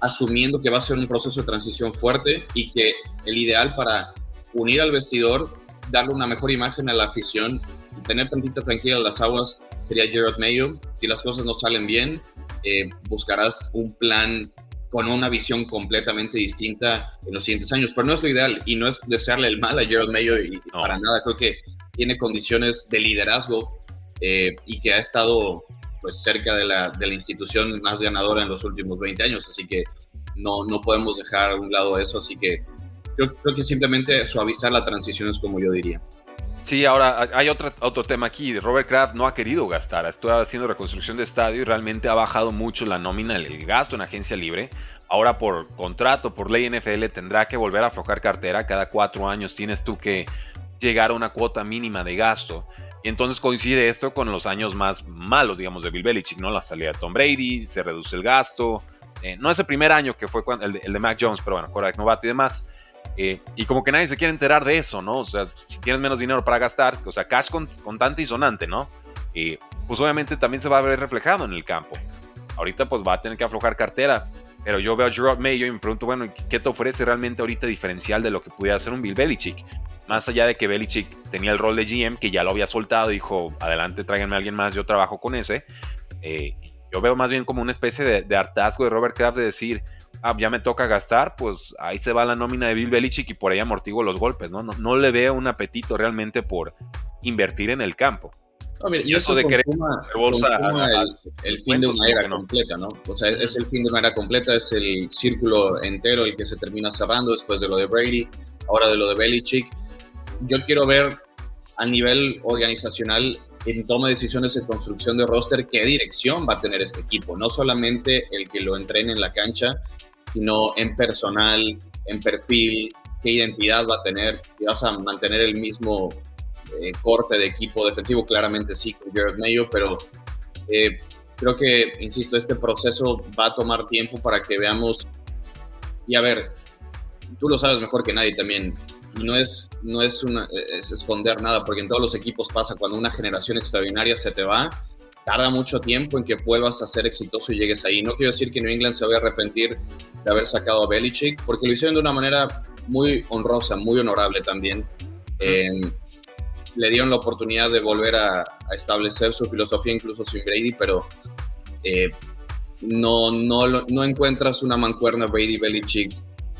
asumiendo 0.00 0.60
que 0.60 0.70
va 0.70 0.78
a 0.78 0.82
ser 0.82 0.98
un 0.98 1.06
proceso 1.06 1.40
de 1.40 1.46
transición 1.46 1.94
fuerte 1.94 2.46
y 2.54 2.70
que 2.72 2.92
el 3.24 3.36
ideal 3.36 3.74
para 3.74 4.12
unir 4.54 4.80
al 4.80 4.92
vestidor, 4.92 5.56
darle 5.90 6.14
una 6.14 6.26
mejor 6.26 6.50
imagen 6.50 6.88
a 6.88 6.94
la 6.94 7.04
afición 7.04 7.60
tener 8.02 8.28
tantita 8.28 8.62
tranquila 8.62 8.98
las 8.98 9.20
aguas 9.20 9.60
sería 9.80 10.08
Gerard 10.08 10.38
Mayo. 10.38 10.78
Si 10.92 11.06
las 11.06 11.22
cosas 11.22 11.44
no 11.44 11.54
salen 11.54 11.86
bien, 11.86 12.20
eh, 12.64 12.90
buscarás 13.08 13.70
un 13.72 13.94
plan 13.94 14.52
con 14.90 15.08
una 15.08 15.28
visión 15.28 15.64
completamente 15.64 16.38
distinta 16.38 17.10
en 17.26 17.34
los 17.34 17.44
siguientes 17.44 17.72
años. 17.72 17.92
Pero 17.94 18.06
no 18.06 18.14
es 18.14 18.22
lo 18.22 18.28
ideal 18.28 18.58
y 18.64 18.76
no 18.76 18.88
es 18.88 19.00
desearle 19.06 19.48
el 19.48 19.58
mal 19.58 19.78
a 19.78 19.84
Gerald 19.84 20.12
Mayo 20.12 20.38
y, 20.38 20.58
para 20.72 20.98
nada. 20.98 21.22
Creo 21.22 21.36
que 21.36 21.58
tiene 21.92 22.16
condiciones 22.18 22.88
de 22.88 23.00
liderazgo 23.00 23.84
eh, 24.20 24.56
y 24.66 24.80
que 24.80 24.94
ha 24.94 24.98
estado 24.98 25.64
pues 26.02 26.22
cerca 26.22 26.54
de 26.54 26.64
la, 26.64 26.90
de 26.90 27.06
la, 27.06 27.14
institución 27.14 27.80
más 27.80 28.00
ganadora 28.00 28.42
en 28.42 28.48
los 28.48 28.64
últimos 28.64 28.98
20 28.98 29.22
años. 29.22 29.48
Así 29.48 29.66
que 29.66 29.84
no, 30.36 30.64
no 30.64 30.80
podemos 30.80 31.16
dejar 31.16 31.52
a 31.52 31.56
un 31.56 31.70
lado 31.70 31.98
eso. 31.98 32.18
Así 32.18 32.36
que 32.36 32.64
creo, 33.16 33.34
creo 33.34 33.56
que 33.56 33.62
simplemente 33.62 34.24
suavizar 34.24 34.72
la 34.72 34.84
transición 34.84 35.28
es 35.30 35.38
como 35.38 35.58
yo 35.58 35.70
diría. 35.72 36.00
Sí, 36.66 36.84
ahora 36.84 37.28
hay 37.32 37.48
otro, 37.48 37.72
otro 37.78 38.02
tema 38.02 38.26
aquí. 38.26 38.58
Robert 38.58 38.88
Kraft 38.88 39.14
no 39.14 39.28
ha 39.28 39.34
querido 39.34 39.68
gastar. 39.68 40.04
Está 40.04 40.40
haciendo 40.40 40.66
reconstrucción 40.66 41.16
de 41.16 41.22
estadio 41.22 41.62
y 41.62 41.64
realmente 41.64 42.08
ha 42.08 42.14
bajado 42.14 42.50
mucho 42.50 42.84
la 42.86 42.98
nómina, 42.98 43.36
el 43.36 43.64
gasto 43.64 43.94
en 43.94 44.02
agencia 44.02 44.36
libre. 44.36 44.70
Ahora 45.08 45.38
por 45.38 45.68
contrato, 45.76 46.34
por 46.34 46.50
ley 46.50 46.68
NFL, 46.68 47.04
tendrá 47.14 47.46
que 47.46 47.56
volver 47.56 47.84
a 47.84 47.86
aflojar 47.86 48.20
cartera. 48.20 48.66
Cada 48.66 48.90
cuatro 48.90 49.28
años 49.28 49.54
tienes 49.54 49.84
tú 49.84 49.96
que 49.96 50.26
llegar 50.80 51.12
a 51.12 51.14
una 51.14 51.28
cuota 51.28 51.62
mínima 51.62 52.02
de 52.02 52.16
gasto. 52.16 52.66
Y 53.04 53.08
entonces 53.10 53.40
coincide 53.40 53.88
esto 53.88 54.12
con 54.12 54.32
los 54.32 54.46
años 54.46 54.74
más 54.74 55.06
malos, 55.06 55.58
digamos, 55.58 55.84
de 55.84 55.90
Bill 55.90 56.02
Belichick, 56.02 56.38
¿no? 56.38 56.50
La 56.50 56.60
salida 56.60 56.90
de 56.90 56.98
Tom 56.98 57.12
Brady, 57.12 57.64
se 57.64 57.84
reduce 57.84 58.16
el 58.16 58.24
gasto. 58.24 58.82
Eh, 59.22 59.36
no 59.38 59.52
es 59.52 59.58
el 59.60 59.66
primer 59.66 59.92
año 59.92 60.16
que 60.16 60.26
fue 60.26 60.42
el, 60.60 60.72
de, 60.72 60.80
el 60.80 60.92
de 60.92 60.98
Mac 60.98 61.16
Jones, 61.20 61.40
pero 61.44 61.54
bueno, 61.54 61.70
correcto, 61.70 62.02
novato 62.02 62.26
y 62.26 62.28
demás. 62.28 62.64
Eh, 63.16 63.40
y 63.54 63.64
como 63.64 63.82
que 63.82 63.92
nadie 63.92 64.08
se 64.08 64.16
quiere 64.16 64.32
enterar 64.32 64.64
de 64.64 64.78
eso, 64.78 65.00
¿no? 65.00 65.18
O 65.18 65.24
sea, 65.24 65.46
si 65.66 65.78
tienes 65.78 66.00
menos 66.00 66.18
dinero 66.18 66.44
para 66.44 66.58
gastar, 66.58 66.96
o 67.04 67.12
sea, 67.12 67.26
cash 67.26 67.48
contante 67.82 68.22
y 68.22 68.26
sonante, 68.26 68.66
¿no? 68.66 68.88
Y 69.32 69.58
pues 69.86 70.00
obviamente 70.00 70.36
también 70.36 70.60
se 70.60 70.68
va 70.68 70.78
a 70.78 70.82
ver 70.82 70.98
reflejado 70.98 71.44
en 71.44 71.52
el 71.52 71.64
campo. 71.64 71.96
Ahorita 72.56 72.88
pues 72.88 73.02
va 73.02 73.14
a 73.14 73.22
tener 73.22 73.36
que 73.36 73.44
aflojar 73.44 73.76
cartera. 73.76 74.30
Pero 74.64 74.80
yo 74.80 74.96
veo 74.96 75.06
a 75.06 75.12
Gerard 75.12 75.38
Mayo 75.38 75.64
y 75.64 75.70
me 75.70 75.78
pregunto, 75.78 76.06
bueno, 76.06 76.28
¿qué 76.48 76.58
te 76.58 76.68
ofrece 76.68 77.04
realmente 77.04 77.40
ahorita 77.40 77.68
diferencial 77.68 78.20
de 78.20 78.30
lo 78.30 78.42
que 78.42 78.50
pudiera 78.50 78.76
hacer 78.76 78.92
un 78.92 79.00
Bill 79.00 79.14
Belichick? 79.14 79.64
Más 80.08 80.28
allá 80.28 80.44
de 80.44 80.56
que 80.56 80.66
Belichick 80.66 81.06
tenía 81.30 81.52
el 81.52 81.58
rol 81.58 81.76
de 81.76 81.84
GM, 81.84 82.16
que 82.16 82.32
ya 82.32 82.42
lo 82.42 82.50
había 82.50 82.66
soltado, 82.66 83.10
dijo, 83.10 83.54
adelante, 83.60 84.02
tráiganme 84.02 84.34
a 84.34 84.38
alguien 84.38 84.56
más, 84.56 84.74
yo 84.74 84.84
trabajo 84.84 85.20
con 85.20 85.36
ese. 85.36 85.64
Eh, 86.20 86.56
yo 86.92 87.00
veo 87.00 87.14
más 87.14 87.30
bien 87.30 87.44
como 87.44 87.62
una 87.62 87.70
especie 87.70 88.04
de, 88.04 88.22
de 88.22 88.36
hartazgo 88.36 88.82
de 88.82 88.90
Robert 88.90 89.16
Kraft 89.16 89.38
de 89.38 89.44
decir, 89.44 89.84
ah, 90.22 90.34
ya 90.38 90.50
me 90.50 90.60
toca 90.60 90.86
gastar, 90.86 91.34
pues 91.36 91.74
ahí 91.78 91.98
se 91.98 92.12
va 92.12 92.24
la 92.24 92.36
nómina 92.36 92.68
de 92.68 92.74
Bill 92.74 92.90
Belichick 92.90 93.30
y 93.30 93.34
por 93.34 93.52
ahí 93.52 93.58
amortiguo 93.58 94.02
los 94.02 94.18
golpes, 94.18 94.50
¿no? 94.50 94.62
No, 94.62 94.96
le 94.96 95.10
veo 95.10 95.34
un 95.34 95.46
apetito 95.46 95.96
realmente 95.96 96.42
por 96.42 96.74
invertir 97.22 97.70
en 97.70 97.80
el 97.80 97.96
campo. 97.96 98.32
No, 98.82 98.90
mira, 98.90 99.04
eso 99.16 99.34
de 99.34 99.44
querer 99.44 99.64
el, 101.44 101.62
fin 101.64 101.80
de 101.80 101.86
una 101.86 102.08
era 102.08 102.28
completa, 102.28 102.76
¿no? 102.76 102.88
O 103.08 103.16
sea, 103.16 103.30
es, 103.30 103.56
el 103.56 103.64
fin 103.66 103.84
de 103.84 103.90
una 103.90 104.00
era 104.00 104.14
completa, 104.14 104.54
es 104.54 104.70
el 104.72 105.08
círculo 105.10 105.82
entero 105.82 106.24
el 106.24 106.36
que 106.36 106.44
se 106.44 106.56
termina 106.56 106.92
cerrando 106.92 107.32
después 107.32 107.60
de 107.60 107.68
lo 107.68 107.76
de 107.78 107.86
Brady, 107.86 108.28
ahora 108.68 108.90
de 108.90 108.96
lo 108.96 109.08
de 109.08 109.14
Belichick. 109.14 109.66
Yo 110.42 110.62
quiero 110.66 110.86
ver 110.86 111.16
a 111.78 111.86
nivel 111.86 112.40
organizacional 112.44 113.38
en 113.66 113.86
toma 113.86 114.08
de 114.08 114.14
decisiones 114.14 114.54
de 114.54 114.62
construcción 114.64 115.16
de 115.16 115.26
roster, 115.26 115.66
qué 115.66 115.84
dirección 115.84 116.46
va 116.48 116.54
a 116.54 116.60
tener 116.60 116.82
este 116.82 117.00
equipo, 117.00 117.36
no 117.36 117.50
solamente 117.50 118.26
el 118.30 118.48
que 118.48 118.60
lo 118.60 118.76
entrene 118.76 119.12
en 119.12 119.20
la 119.20 119.32
cancha, 119.32 119.82
sino 120.32 120.76
en 120.76 120.94
personal, 120.96 121.62
en 122.06 122.20
perfil, 122.20 122.88
qué 123.22 123.30
identidad 123.30 123.86
va 123.86 123.96
a 123.96 124.02
tener, 124.02 124.40
y 124.58 124.64
vas 124.64 124.82
a 124.84 124.98
mantener 124.98 125.40
el 125.40 125.56
mismo 125.60 126.08
eh, 126.80 126.92
corte 127.02 127.38
de 127.38 127.46
equipo 127.46 127.86
defensivo, 127.86 128.24
claramente 128.26 128.74
sí 128.74 128.92
con 128.94 129.12
Jared 129.12 129.38
Mayo, 129.38 129.68
pero 129.70 129.96
eh, 130.68 131.00
creo 131.36 131.56
que, 131.56 131.92
insisto, 132.00 132.36
este 132.36 132.54
proceso 132.54 133.24
va 133.38 133.46
a 133.46 133.54
tomar 133.54 133.86
tiempo 133.88 134.18
para 134.18 134.42
que 134.42 134.58
veamos, 134.58 135.06
y 136.06 136.16
a 136.16 136.20
ver, 136.20 136.52
tú 137.38 137.48
lo 137.48 137.58
sabes 137.58 137.80
mejor 137.80 138.02
que 138.02 138.12
nadie 138.12 138.34
también, 138.34 138.74
no 139.22 139.34
es, 139.34 139.70
no 139.82 140.02
es, 140.02 140.22
una, 140.22 140.48
es 140.52 140.92
esconder 140.92 141.40
nada, 141.40 141.64
porque 141.64 141.80
en 141.80 141.88
todos 141.88 142.02
los 142.02 142.14
equipos 142.14 142.48
pasa 142.52 142.74
cuando 142.74 142.98
una 142.98 143.10
generación 143.10 143.56
extraordinaria 143.56 144.16
se 144.16 144.30
te 144.30 144.42
va, 144.42 144.68
tarda 145.26 145.50
mucho 145.50 145.80
tiempo 145.80 146.18
en 146.18 146.24
que 146.24 146.36
vuelvas 146.36 146.80
a 146.82 146.86
ser 146.86 147.04
exitoso 147.04 147.52
y 147.52 147.58
llegues 147.58 147.84
ahí. 147.84 148.00
No 148.00 148.14
quiero 148.14 148.30
decir 148.30 148.52
que 148.52 148.60
New 148.60 148.70
England 148.70 148.94
se 148.94 149.04
vaya 149.04 149.18
a 149.18 149.20
arrepentir 149.20 149.76
de 150.24 150.30
haber 150.30 150.46
sacado 150.46 150.84
a 150.84 150.88
Belichick, 150.88 151.42
porque 151.44 151.66
lo 151.66 151.72
hicieron 151.72 151.94
de 151.94 152.00
una 152.00 152.12
manera 152.12 152.46
muy 152.86 153.24
honrosa, 153.28 153.74
muy 153.74 153.98
honorable 153.98 154.40
también. 154.40 154.86
Eh, 155.40 155.80
le 156.76 156.90
dieron 156.90 157.10
la 157.10 157.16
oportunidad 157.16 157.70
de 157.72 157.80
volver 157.80 158.14
a, 158.14 158.44
establecer 158.72 159.32
su 159.32 159.46
filosofía 159.46 159.94
incluso 159.94 160.24
sin 160.24 160.44
Brady, 160.44 160.72
pero 160.72 161.06
eh, 161.82 162.08
no, 162.82 163.32
no, 163.32 163.84
no 163.88 164.04
encuentras 164.04 164.62
una 164.62 164.76
mancuerna 164.76 165.26
Brady 165.26 165.58
Belichick 165.58 166.14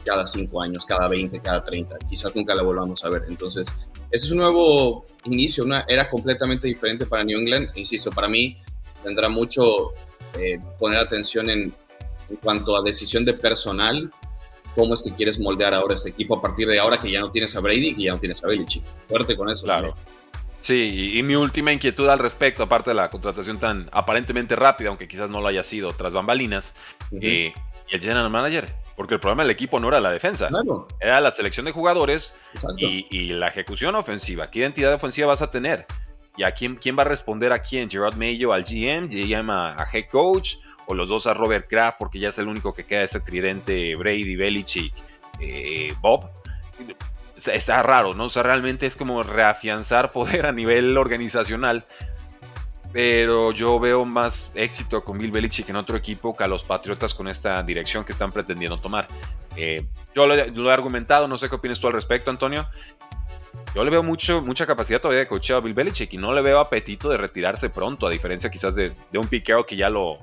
cada 0.06 0.26
cinco 0.26 0.62
años, 0.62 0.86
cada 0.86 1.08
20, 1.08 1.40
cada 1.40 1.64
30. 1.64 1.98
Quizás 2.08 2.34
nunca 2.34 2.54
la 2.54 2.62
volvamos 2.62 3.04
a 3.04 3.10
ver. 3.10 3.24
Entonces, 3.28 3.66
ese 4.10 4.26
es 4.26 4.30
un 4.30 4.38
nuevo 4.38 5.04
inicio, 5.24 5.64
una 5.64 5.84
era 5.88 6.08
completamente 6.08 6.68
diferente 6.68 7.04
para 7.04 7.24
New 7.24 7.38
England. 7.38 7.70
Insisto, 7.74 8.10
para 8.10 8.28
mí 8.28 8.56
tendrá 9.02 9.28
mucho 9.28 9.92
eh, 10.38 10.58
poner 10.78 11.00
atención 11.00 11.50
en, 11.50 11.74
en 12.30 12.36
cuanto 12.36 12.76
a 12.76 12.82
decisión 12.82 13.24
de 13.24 13.34
personal, 13.34 14.10
cómo 14.76 14.94
es 14.94 15.02
que 15.02 15.10
quieres 15.10 15.40
moldear 15.40 15.74
ahora 15.74 15.96
ese 15.96 16.10
equipo 16.10 16.36
a 16.36 16.42
partir 16.42 16.68
de 16.68 16.78
ahora 16.78 16.98
que 16.98 17.10
ya 17.10 17.20
no 17.20 17.30
tienes 17.30 17.56
a 17.56 17.60
Brady 17.60 17.94
y 17.96 18.04
ya 18.04 18.12
no 18.12 18.18
tienes 18.18 18.44
a 18.44 18.46
Belichick. 18.46 18.84
Fuerte 19.08 19.36
con 19.36 19.48
eso. 19.50 19.64
Claro. 19.64 19.94
Sí, 20.60 21.12
y, 21.14 21.22
mi 21.22 21.36
última 21.36 21.72
inquietud 21.72 22.08
al 22.08 22.18
respecto, 22.18 22.64
aparte 22.64 22.90
de 22.90 22.94
la 22.94 23.08
contratación 23.08 23.58
tan 23.58 23.88
aparentemente 23.92 24.56
rápida, 24.56 24.88
aunque 24.88 25.06
quizás 25.06 25.30
no 25.30 25.40
lo 25.40 25.46
haya 25.46 25.62
sido 25.62 25.92
tras 25.92 26.12
bambalinas, 26.12 26.74
eh, 27.20 27.52
y 27.88 27.94
el 27.94 28.00
general 28.00 28.30
manager. 28.30 28.74
Porque 28.96 29.14
el 29.14 29.20
problema 29.20 29.42
del 29.42 29.50
equipo 29.50 29.78
no 29.78 29.88
era 29.88 30.00
la 30.00 30.10
defensa, 30.10 30.48
era 31.00 31.20
la 31.20 31.30
selección 31.30 31.66
de 31.66 31.72
jugadores 31.72 32.34
y, 32.78 33.28
la 33.28 33.48
ejecución 33.48 33.94
ofensiva. 33.94 34.50
¿Qué 34.50 34.60
identidad 34.60 34.94
ofensiva 34.94 35.28
vas 35.28 35.42
a 35.42 35.50
tener? 35.50 35.86
¿Y 36.36 36.44
a 36.44 36.52
quién, 36.52 36.76
quién 36.76 36.96
va 36.98 37.02
a 37.02 37.06
responder 37.06 37.52
a 37.52 37.58
quién? 37.58 37.90
¿Gerard 37.90 38.16
Mayo 38.16 38.52
al 38.52 38.64
GM? 38.64 39.08
¿GM 39.08 39.50
a, 39.50 39.86
head 39.92 40.06
coach? 40.10 40.56
¿O 40.86 40.94
los 40.94 41.08
dos 41.08 41.26
a 41.26 41.34
Robert 41.34 41.68
Kraft? 41.68 41.98
Porque 41.98 42.18
ya 42.18 42.30
es 42.30 42.38
el 42.38 42.48
único 42.48 42.72
que 42.72 42.84
queda 42.84 43.02
ese 43.02 43.20
tridente 43.20 43.94
Brady, 43.96 44.36
Belichick, 44.36 44.94
eh, 45.40 45.92
Bob 46.00 46.30
está 47.52 47.82
raro, 47.82 48.14
¿no? 48.14 48.24
O 48.24 48.28
sea, 48.28 48.42
realmente 48.42 48.86
es 48.86 48.96
como 48.96 49.22
reafianzar 49.22 50.12
poder 50.12 50.46
a 50.46 50.52
nivel 50.52 50.96
organizacional. 50.96 51.84
Pero 52.96 53.52
yo 53.52 53.78
veo 53.78 54.06
más 54.06 54.50
éxito 54.54 55.04
con 55.04 55.18
Bill 55.18 55.30
Belichick 55.30 55.68
en 55.68 55.76
otro 55.76 55.98
equipo 55.98 56.34
que 56.34 56.44
a 56.44 56.48
los 56.48 56.64
Patriotas 56.64 57.12
con 57.12 57.28
esta 57.28 57.62
dirección 57.62 58.06
que 58.06 58.12
están 58.12 58.32
pretendiendo 58.32 58.78
tomar. 58.78 59.06
Eh, 59.54 59.86
yo 60.14 60.26
lo, 60.26 60.34
he 60.34 60.72
argumentado, 60.72 61.28
no 61.28 61.36
sé 61.36 61.50
qué 61.50 61.56
opinas 61.56 61.78
tú 61.78 61.88
al 61.88 61.92
respecto, 61.92 62.30
Antonio. 62.30 62.66
Yo 63.74 63.84
le 63.84 63.90
veo 63.90 64.02
mucho, 64.02 64.40
mucha 64.40 64.66
capacidad 64.66 64.98
todavía 64.98 65.20
de 65.20 65.26
coacheo 65.26 65.58
a 65.58 65.60
Bill 65.60 65.74
Belichick 65.74 66.14
y 66.14 66.16
no 66.16 66.32
le 66.32 66.40
veo 66.40 66.58
apetito 66.58 67.10
de 67.10 67.18
retirarse 67.18 67.68
pronto, 67.68 68.06
a 68.06 68.10
diferencia 68.10 68.50
quizás 68.50 68.74
de, 68.74 68.94
un 69.12 69.28
piqueo 69.28 69.66
que 69.66 69.76
ya 69.76 69.90
lo, 69.90 70.16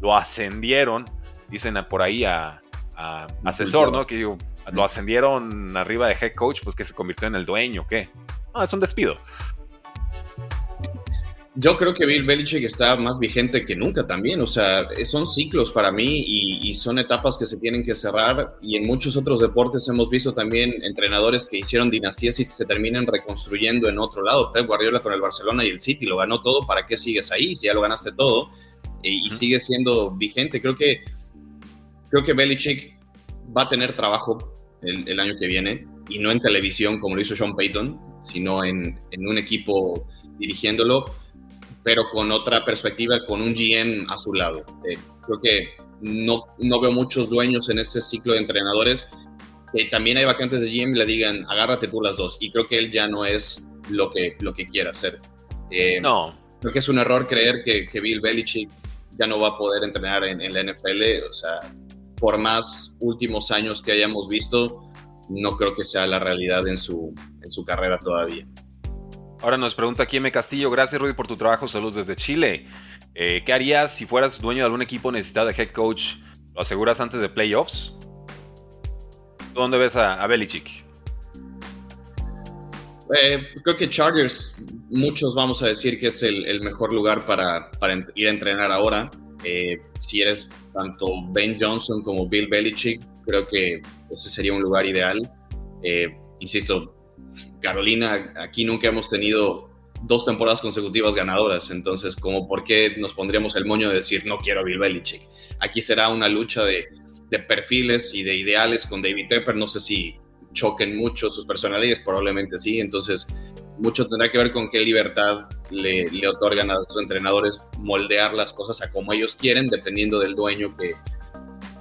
lo 0.00 0.16
ascendieron, 0.16 1.04
dicen 1.50 1.78
por 1.88 2.02
ahí 2.02 2.24
a, 2.24 2.60
a 2.96 3.28
asesor, 3.44 3.92
¿no? 3.92 4.08
Que 4.08 4.16
digo, 4.16 4.38
lo 4.72 4.82
ascendieron 4.82 5.76
arriba 5.76 6.08
de 6.08 6.16
head 6.20 6.34
coach, 6.34 6.62
pues 6.64 6.74
que 6.74 6.84
se 6.84 6.94
convirtió 6.94 7.28
en 7.28 7.36
el 7.36 7.46
dueño, 7.46 7.86
¿qué? 7.88 8.08
No, 8.54 8.62
es 8.62 8.72
un 8.72 8.80
despido. 8.80 9.18
Yo 11.54 11.76
creo 11.76 11.92
que 11.92 12.06
Bill 12.06 12.24
Belichick 12.24 12.64
está 12.64 12.96
más 12.96 13.18
vigente 13.18 13.66
que 13.66 13.76
nunca 13.76 14.06
también. 14.06 14.40
O 14.40 14.46
sea, 14.46 14.88
son 15.04 15.26
ciclos 15.26 15.70
para 15.70 15.92
mí 15.92 16.24
y, 16.26 16.72
son 16.74 16.98
etapas 16.98 17.36
que 17.36 17.44
se 17.44 17.58
tienen 17.58 17.84
que 17.84 17.94
cerrar. 17.94 18.56
Y 18.62 18.76
en 18.76 18.86
muchos 18.86 19.16
otros 19.16 19.40
deportes 19.40 19.86
hemos 19.88 20.08
visto 20.08 20.32
también 20.32 20.82
entrenadores 20.82 21.46
que 21.46 21.58
hicieron 21.58 21.90
dinastías 21.90 22.40
y 22.40 22.44
se 22.44 22.64
terminan 22.64 23.06
reconstruyendo 23.06 23.88
en 23.88 23.98
otro 23.98 24.22
lado. 24.22 24.50
Pep 24.52 24.66
Guardiola 24.66 25.00
con 25.00 25.12
el 25.12 25.20
Barcelona 25.20 25.64
y 25.64 25.68
el 25.68 25.80
City 25.80 26.06
lo 26.06 26.16
ganó 26.16 26.40
todo. 26.40 26.66
¿Para 26.66 26.86
qué 26.86 26.96
sigues 26.96 27.30
ahí 27.32 27.54
si 27.54 27.66
ya 27.66 27.74
lo 27.74 27.82
ganaste 27.82 28.12
todo? 28.12 28.48
Y, 29.02 29.26
y 29.26 29.30
sigue 29.30 29.60
siendo 29.60 30.10
vigente. 30.12 30.62
Creo 30.62 30.74
que, 30.74 31.02
creo 32.08 32.24
que 32.24 32.32
Belichick 32.32 32.96
va 33.54 33.62
a 33.62 33.68
tener 33.68 33.94
trabajo 33.94 34.52
el, 34.82 35.20
año 35.20 35.34
que 35.38 35.46
viene 35.46 35.86
y 36.08 36.18
no 36.18 36.30
en 36.30 36.40
televisión 36.40 37.00
como 37.00 37.14
lo 37.14 37.22
hizo 37.22 37.36
Sean 37.36 37.54
Payton, 37.54 37.98
sino 38.24 38.64
en, 38.64 38.98
un 39.18 39.38
equipo 39.38 40.06
dirigiéndolo, 40.38 41.06
pero 41.84 42.08
con 42.10 42.30
otra 42.30 42.64
perspectiva, 42.64 43.24
con 43.26 43.42
un 43.42 43.54
GM 43.54 44.06
a 44.08 44.18
su 44.18 44.32
lado. 44.34 44.64
Eh, 44.88 44.96
creo 45.26 45.40
que 45.40 45.68
no, 46.00 46.44
no 46.58 46.80
veo 46.80 46.92
muchos 46.92 47.28
dueños 47.30 47.68
en 47.70 47.78
este 47.78 48.00
ciclo 48.00 48.32
de 48.34 48.40
entrenadores 48.40 49.08
que 49.72 49.86
también 49.86 50.18
hay 50.18 50.24
vacantes 50.24 50.60
de 50.60 50.68
GM 50.68 50.94
y 50.94 50.98
le 50.98 51.06
digan, 51.06 51.46
agárrate 51.48 51.88
tú 51.88 52.00
las 52.00 52.16
dos. 52.16 52.36
Y 52.40 52.50
creo 52.52 52.66
que 52.66 52.78
él 52.78 52.92
ya 52.92 53.08
no 53.08 53.24
es 53.24 53.64
lo 53.88 54.10
que, 54.10 54.36
lo 54.40 54.52
que 54.52 54.66
quiere 54.66 54.90
hacer. 54.90 55.18
Eh, 55.70 56.00
no. 56.00 56.32
Creo 56.60 56.72
que 56.72 56.78
es 56.78 56.88
un 56.88 56.98
error 56.98 57.26
creer 57.26 57.62
que, 57.64 57.88
que 57.88 58.00
Bill 58.00 58.20
Belichick 58.20 58.70
ya 59.18 59.26
no 59.26 59.40
va 59.40 59.48
a 59.48 59.58
poder 59.58 59.82
entrenar 59.84 60.24
en, 60.26 60.40
en 60.40 60.52
la 60.52 60.72
NFL. 60.72 61.26
O 61.28 61.32
sea, 61.32 61.60
por 62.18 62.38
más 62.38 62.96
últimos 63.00 63.50
años 63.50 63.82
que 63.82 63.92
hayamos 63.92 64.28
visto, 64.28 64.92
no 65.28 65.56
creo 65.56 65.74
que 65.74 65.84
sea 65.84 66.06
la 66.06 66.18
realidad 66.18 66.66
en 66.68 66.78
su, 66.78 67.14
en 67.42 67.50
su 67.50 67.64
carrera 67.64 67.98
todavía. 67.98 68.46
Ahora 69.42 69.58
nos 69.58 69.74
pregunta 69.74 70.04
aquí 70.04 70.18
M. 70.18 70.30
Castillo, 70.30 70.70
gracias 70.70 71.00
Rudy 71.00 71.14
por 71.14 71.26
tu 71.26 71.36
trabajo, 71.36 71.66
saludos 71.66 71.96
desde 71.96 72.14
Chile. 72.14 72.64
Eh, 73.12 73.42
¿Qué 73.44 73.52
harías 73.52 73.92
si 73.92 74.06
fueras 74.06 74.40
dueño 74.40 74.60
de 74.60 74.66
algún 74.66 74.82
equipo 74.82 75.10
necesitado 75.10 75.48
de 75.48 75.54
head 75.60 75.70
coach? 75.70 76.14
¿Lo 76.54 76.60
aseguras 76.60 77.00
antes 77.00 77.20
de 77.20 77.28
playoffs? 77.28 77.98
¿Dónde 79.52 79.78
ves 79.78 79.96
a, 79.96 80.24
Belichick? 80.28 80.84
Eh, 83.20 83.48
creo 83.64 83.76
que 83.76 83.90
Chargers, 83.90 84.54
muchos 84.90 85.34
vamos 85.34 85.60
a 85.64 85.66
decir 85.66 85.98
que 85.98 86.06
es 86.06 86.22
el, 86.22 86.62
mejor 86.62 86.92
lugar 86.92 87.26
para, 87.26 87.68
ir 88.14 88.28
a 88.28 88.30
entrenar 88.30 88.70
ahora. 88.70 89.10
Eh, 89.42 89.76
si 89.98 90.22
eres 90.22 90.48
tanto 90.72 91.06
Ben 91.32 91.58
Johnson 91.60 92.00
como 92.04 92.28
Bill 92.28 92.46
Belichick, 92.48 93.02
creo 93.26 93.44
que 93.48 93.82
ese 94.08 94.30
sería 94.30 94.52
un 94.52 94.62
lugar 94.62 94.86
ideal. 94.86 95.20
Insisto, 96.38 96.94
Carolina, 97.60 98.32
aquí 98.36 98.64
nunca 98.64 98.88
hemos 98.88 99.08
tenido 99.08 99.70
dos 100.02 100.24
temporadas 100.26 100.60
consecutivas 100.60 101.14
ganadoras, 101.14 101.70
entonces 101.70 102.16
como 102.16 102.48
por 102.48 102.64
qué 102.64 102.94
nos 102.98 103.14
pondríamos 103.14 103.54
el 103.56 103.64
moño 103.64 103.88
de 103.88 103.96
decir 103.96 104.26
no 104.26 104.38
quiero 104.38 104.60
a 104.60 104.64
Bill 104.64 104.78
Belichick. 104.78 105.22
Aquí 105.60 105.80
será 105.80 106.08
una 106.08 106.28
lucha 106.28 106.64
de, 106.64 106.86
perfiles 107.48 108.12
y 108.12 108.22
de 108.24 108.36
ideales 108.36 108.86
con 108.86 109.00
David 109.00 109.28
Tepper, 109.28 109.56
no 109.56 109.66
sé 109.66 109.80
si 109.80 110.16
choquen 110.52 110.98
mucho 110.98 111.32
sus 111.32 111.46
personalidades, 111.46 112.00
probablemente 112.00 112.58
sí, 112.58 112.78
entonces 112.78 113.26
mucho 113.78 114.06
tendrá 114.06 114.30
que 114.30 114.36
ver 114.36 114.52
con 114.52 114.68
qué 114.68 114.80
libertad 114.80 115.46
le, 115.70 116.10
le, 116.10 116.28
otorgan 116.28 116.70
a 116.70 116.84
sus 116.84 117.00
entrenadores 117.00 117.62
moldear 117.78 118.34
las 118.34 118.52
cosas 118.52 118.82
a 118.82 118.92
como 118.92 119.14
ellos 119.14 119.34
quieren, 119.34 119.68
dependiendo 119.68 120.18
del 120.18 120.34
dueño 120.34 120.76
que, 120.76 120.92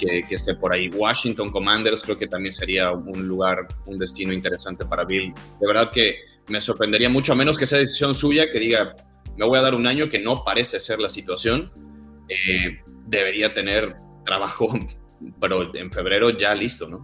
que, 0.01 0.23
que, 0.23 0.35
esté 0.35 0.55
por 0.55 0.73
ahí. 0.73 0.89
Washington 0.89 1.51
Commanders 1.51 2.01
creo 2.01 2.17
que 2.17 2.27
también 2.27 2.51
sería 2.51 2.91
un 2.91 3.27
lugar, 3.27 3.67
un 3.85 3.97
destino 3.97 4.33
interesante 4.33 4.85
para 4.85 5.05
Bill. 5.05 5.33
De 5.59 5.67
verdad 5.67 5.91
que 5.91 6.17
me 6.47 6.61
sorprendería 6.61 7.09
mucho, 7.09 7.33
a 7.33 7.35
menos 7.35 7.57
que 7.57 7.67
sea 7.67 7.79
decisión 7.79 8.15
suya, 8.15 8.51
que 8.51 8.59
diga, 8.59 8.95
me 9.37 9.45
voy 9.45 9.57
a 9.57 9.61
dar 9.61 9.75
un 9.75 9.87
año 9.87 10.09
que 10.09 10.19
no 10.19 10.43
parece 10.43 10.79
ser 10.79 10.99
la 10.99 11.09
situación. 11.09 11.71
Eh, 12.27 12.81
debería 13.07 13.53
tener 13.53 13.95
trabajo, 14.25 14.69
pero 15.39 15.73
en 15.75 15.91
febrero 15.91 16.29
ya 16.31 16.53
listo, 16.55 16.87
¿no? 16.87 17.01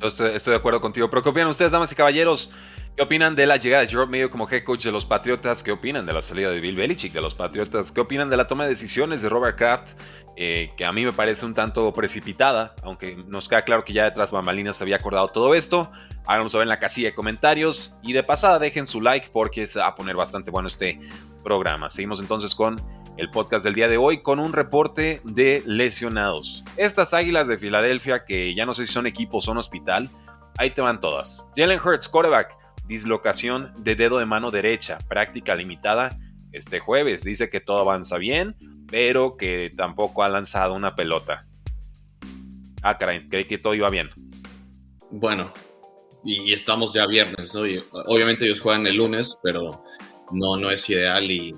Estoy, 0.00 0.32
de 0.32 0.54
acuerdo 0.56 0.80
contigo. 0.80 1.08
Pero 1.08 1.22
¿qué 1.22 1.28
opinan 1.28 1.48
ustedes, 1.48 1.70
damas 1.70 1.92
y 1.92 1.94
caballeros? 1.94 2.50
¿Qué 2.94 3.02
opinan 3.02 3.34
de 3.34 3.46
la 3.46 3.56
llegada 3.56 3.82
de 3.82 3.88
Gerard 3.88 4.10
Mayo 4.10 4.30
como 4.30 4.46
head 4.46 4.64
coach 4.64 4.84
de 4.84 4.92
los 4.92 5.06
Patriotas? 5.06 5.62
¿Qué 5.62 5.72
opinan 5.72 6.04
de 6.04 6.12
la 6.12 6.20
salida 6.20 6.50
de 6.50 6.60
Bill 6.60 6.76
Belichick 6.76 7.14
de 7.14 7.22
los 7.22 7.34
Patriotas? 7.34 7.90
¿Qué 7.90 8.02
opinan 8.02 8.28
de 8.28 8.36
la 8.36 8.46
toma 8.46 8.64
de 8.64 8.70
decisiones 8.70 9.22
de 9.22 9.30
Robert 9.30 9.56
Kraft? 9.56 9.98
Eh, 10.36 10.72
que 10.76 10.84
a 10.84 10.92
mí 10.92 11.02
me 11.02 11.12
parece 11.12 11.46
un 11.46 11.54
tanto 11.54 11.90
precipitada, 11.94 12.74
aunque 12.82 13.16
nos 13.26 13.48
queda 13.48 13.62
claro 13.62 13.84
que 13.84 13.94
ya 13.94 14.04
detrás 14.04 14.30
bambalinas 14.30 14.76
se 14.76 14.84
había 14.84 14.96
acordado 14.96 15.28
todo 15.28 15.54
esto. 15.54 15.90
Háganos 16.26 16.52
saber 16.52 16.66
en 16.66 16.68
la 16.68 16.78
casilla 16.78 17.08
de 17.08 17.14
comentarios 17.14 17.94
y 18.02 18.12
de 18.12 18.22
pasada 18.22 18.58
dejen 18.58 18.84
su 18.84 19.00
like 19.00 19.30
porque 19.32 19.66
se 19.66 19.78
va 19.78 19.86
a 19.86 19.94
poner 19.94 20.14
bastante 20.14 20.50
bueno 20.50 20.68
este 20.68 21.00
programa. 21.42 21.88
Seguimos 21.88 22.20
entonces 22.20 22.54
con 22.54 22.78
el 23.16 23.30
podcast 23.30 23.64
del 23.64 23.74
día 23.74 23.88
de 23.88 23.96
hoy 23.96 24.18
con 24.22 24.38
un 24.38 24.52
reporte 24.52 25.22
de 25.24 25.62
lesionados. 25.64 26.62
Estas 26.76 27.14
águilas 27.14 27.48
de 27.48 27.56
Filadelfia, 27.56 28.26
que 28.26 28.54
ya 28.54 28.66
no 28.66 28.74
sé 28.74 28.86
si 28.86 28.92
son 28.92 29.06
equipo 29.06 29.38
o 29.38 29.40
son 29.40 29.56
hospital, 29.56 30.10
ahí 30.58 30.70
te 30.70 30.82
van 30.82 31.00
todas. 31.00 31.44
Jalen 31.56 31.80
Hurts, 31.82 32.06
quarterback, 32.08 32.61
dislocación 32.92 33.72
de 33.78 33.94
dedo 33.94 34.18
de 34.18 34.26
mano 34.26 34.50
derecha, 34.50 34.98
práctica 35.08 35.54
limitada 35.54 36.18
este 36.52 36.78
jueves. 36.78 37.24
Dice 37.24 37.48
que 37.48 37.60
todo 37.60 37.78
avanza 37.78 38.18
bien, 38.18 38.56
pero 38.88 39.36
que 39.36 39.72
tampoco 39.76 40.22
ha 40.22 40.28
lanzado 40.28 40.74
una 40.74 40.94
pelota. 40.94 41.46
Ah, 42.82 42.98
creí 42.98 43.44
que 43.46 43.58
todo 43.58 43.74
iba 43.74 43.88
bien. 43.88 44.10
Bueno, 45.10 45.52
y 46.24 46.52
estamos 46.52 46.92
ya 46.92 47.06
viernes, 47.06 47.54
obviamente 47.54 48.44
ellos 48.44 48.60
juegan 48.60 48.86
el 48.86 48.96
lunes, 48.96 49.36
pero 49.42 49.84
no, 50.32 50.56
no 50.56 50.70
es 50.70 50.88
ideal 50.90 51.30
y 51.30 51.54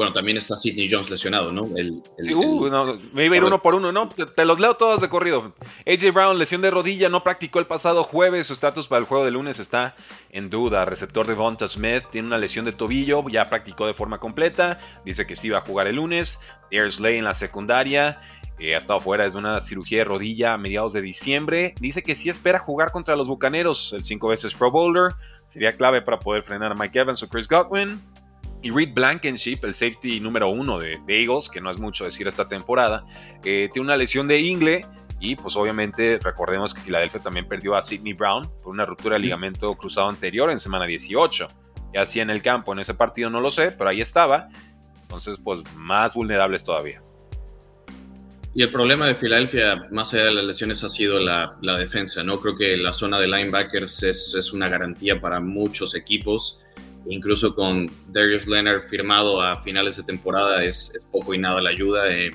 bueno, 0.00 0.14
también 0.14 0.38
está 0.38 0.56
Sidney 0.56 0.88
Jones 0.90 1.10
lesionado, 1.10 1.50
¿no? 1.50 1.64
Uh, 1.64 2.98
me 3.12 3.26
iba 3.26 3.34
a 3.34 3.36
ir 3.36 3.44
uno 3.44 3.60
por 3.60 3.74
uno, 3.74 3.92
¿no? 3.92 4.08
Te, 4.08 4.46
los 4.46 4.58
leo 4.58 4.74
todos 4.78 5.02
de 5.02 5.10
corrido. 5.10 5.52
AJ 5.86 6.10
Brown, 6.14 6.38
lesión 6.38 6.62
de 6.62 6.70
rodilla, 6.70 7.10
no 7.10 7.22
practicó 7.22 7.58
el 7.58 7.66
pasado 7.66 8.02
jueves. 8.02 8.46
Su 8.46 8.54
estatus 8.54 8.86
para 8.86 9.00
el 9.00 9.04
juego 9.04 9.26
de 9.26 9.30
lunes 9.30 9.58
está 9.58 9.96
en 10.30 10.48
duda. 10.48 10.86
Receptor 10.86 11.26
de 11.26 11.34
Vonta 11.34 11.68
Smith 11.68 12.04
tiene 12.10 12.28
una 12.28 12.38
lesión 12.38 12.64
de 12.64 12.72
tobillo, 12.72 13.28
ya 13.28 13.50
practicó 13.50 13.86
de 13.86 13.92
forma 13.92 14.16
completa. 14.16 14.78
Dice 15.04 15.26
que 15.26 15.36
sí 15.36 15.50
va 15.50 15.58
a 15.58 15.60
jugar 15.60 15.86
el 15.86 15.96
lunes. 15.96 16.40
Ayers 16.72 16.98
Lay 16.98 17.18
en 17.18 17.24
la 17.24 17.34
secundaria. 17.34 18.22
Ha 18.58 18.78
estado 18.78 19.00
fuera 19.00 19.24
desde 19.24 19.36
una 19.36 19.60
cirugía 19.60 19.98
de 19.98 20.04
rodilla 20.04 20.54
a 20.54 20.56
mediados 20.56 20.94
de 20.94 21.02
diciembre. 21.02 21.74
Dice 21.78 22.02
que 22.02 22.14
sí 22.14 22.30
espera 22.30 22.58
jugar 22.58 22.90
contra 22.90 23.16
los 23.16 23.28
Bucaneros, 23.28 23.92
el 23.92 24.04
cinco 24.04 24.28
veces 24.28 24.54
Pro 24.54 24.70
Bowler. 24.70 25.12
Sería 25.44 25.76
clave 25.76 26.00
para 26.00 26.18
poder 26.18 26.42
frenar 26.42 26.72
a 26.72 26.74
Mike 26.74 26.98
Evans 26.98 27.22
o 27.22 27.28
Chris 27.28 27.46
Godwin. 27.46 28.00
Y 28.62 28.70
Reed 28.70 28.92
Blankenship, 28.92 29.60
el 29.62 29.74
safety 29.74 30.20
número 30.20 30.48
uno 30.48 30.78
de, 30.78 30.98
Eagles, 31.08 31.48
que 31.48 31.60
no 31.60 31.70
es 31.70 31.78
mucho 31.78 32.04
decir 32.04 32.28
esta 32.28 32.46
temporada, 32.46 33.04
eh, 33.42 33.70
tiene 33.72 33.86
una 33.86 33.96
lesión 33.96 34.26
de 34.28 34.38
ingle 34.38 34.82
y 35.18 35.36
pues 35.36 35.54
obviamente 35.56 36.18
recordemos 36.22 36.72
que 36.72 36.80
Filadelfia 36.80 37.20
también 37.20 37.46
perdió 37.46 37.74
a 37.74 37.82
Sidney 37.82 38.14
Brown 38.14 38.50
por 38.62 38.72
una 38.72 38.86
ruptura 38.86 39.16
de 39.16 39.20
ligamento 39.20 39.74
cruzado 39.74 40.08
anterior 40.08 40.50
en 40.50 40.58
semana 40.58 40.86
18. 40.86 41.46
Y 41.92 41.98
así 41.98 42.20
en 42.20 42.30
el 42.30 42.40
campo 42.42 42.72
en 42.72 42.78
ese 42.78 42.94
partido 42.94 43.28
no 43.30 43.40
lo 43.40 43.50
sé, 43.50 43.72
pero 43.72 43.90
ahí 43.90 44.00
estaba. 44.00 44.48
Entonces 45.02 45.38
pues 45.42 45.62
más 45.74 46.14
vulnerables 46.14 46.64
todavía. 46.64 47.02
Y 48.54 48.62
el 48.62 48.72
problema 48.72 49.06
de 49.06 49.14
Filadelfia, 49.14 49.88
más 49.92 50.12
allá 50.12 50.24
de 50.24 50.32
las 50.32 50.44
lesiones, 50.44 50.82
ha 50.82 50.88
sido 50.88 51.20
la, 51.20 51.56
defensa, 51.78 52.24
¿no? 52.24 52.40
Creo 52.40 52.56
que 52.56 52.76
la 52.76 52.92
zona 52.92 53.20
de 53.20 53.28
linebackers 53.28 54.02
es, 54.02 54.34
es 54.36 54.52
una 54.52 54.68
garantía 54.68 55.20
para 55.20 55.38
muchos 55.38 55.94
equipos. 55.94 56.60
Incluso 57.08 57.54
con 57.54 57.90
Darius 58.08 58.46
Leonard 58.46 58.88
firmado 58.88 59.40
a 59.40 59.62
finales 59.62 59.96
de 59.96 60.02
temporada 60.02 60.62
es, 60.64 60.92
poco 61.10 61.34
y 61.34 61.38
nada 61.38 61.60
la 61.60 61.70
ayuda. 61.70 62.04
de 62.04 62.30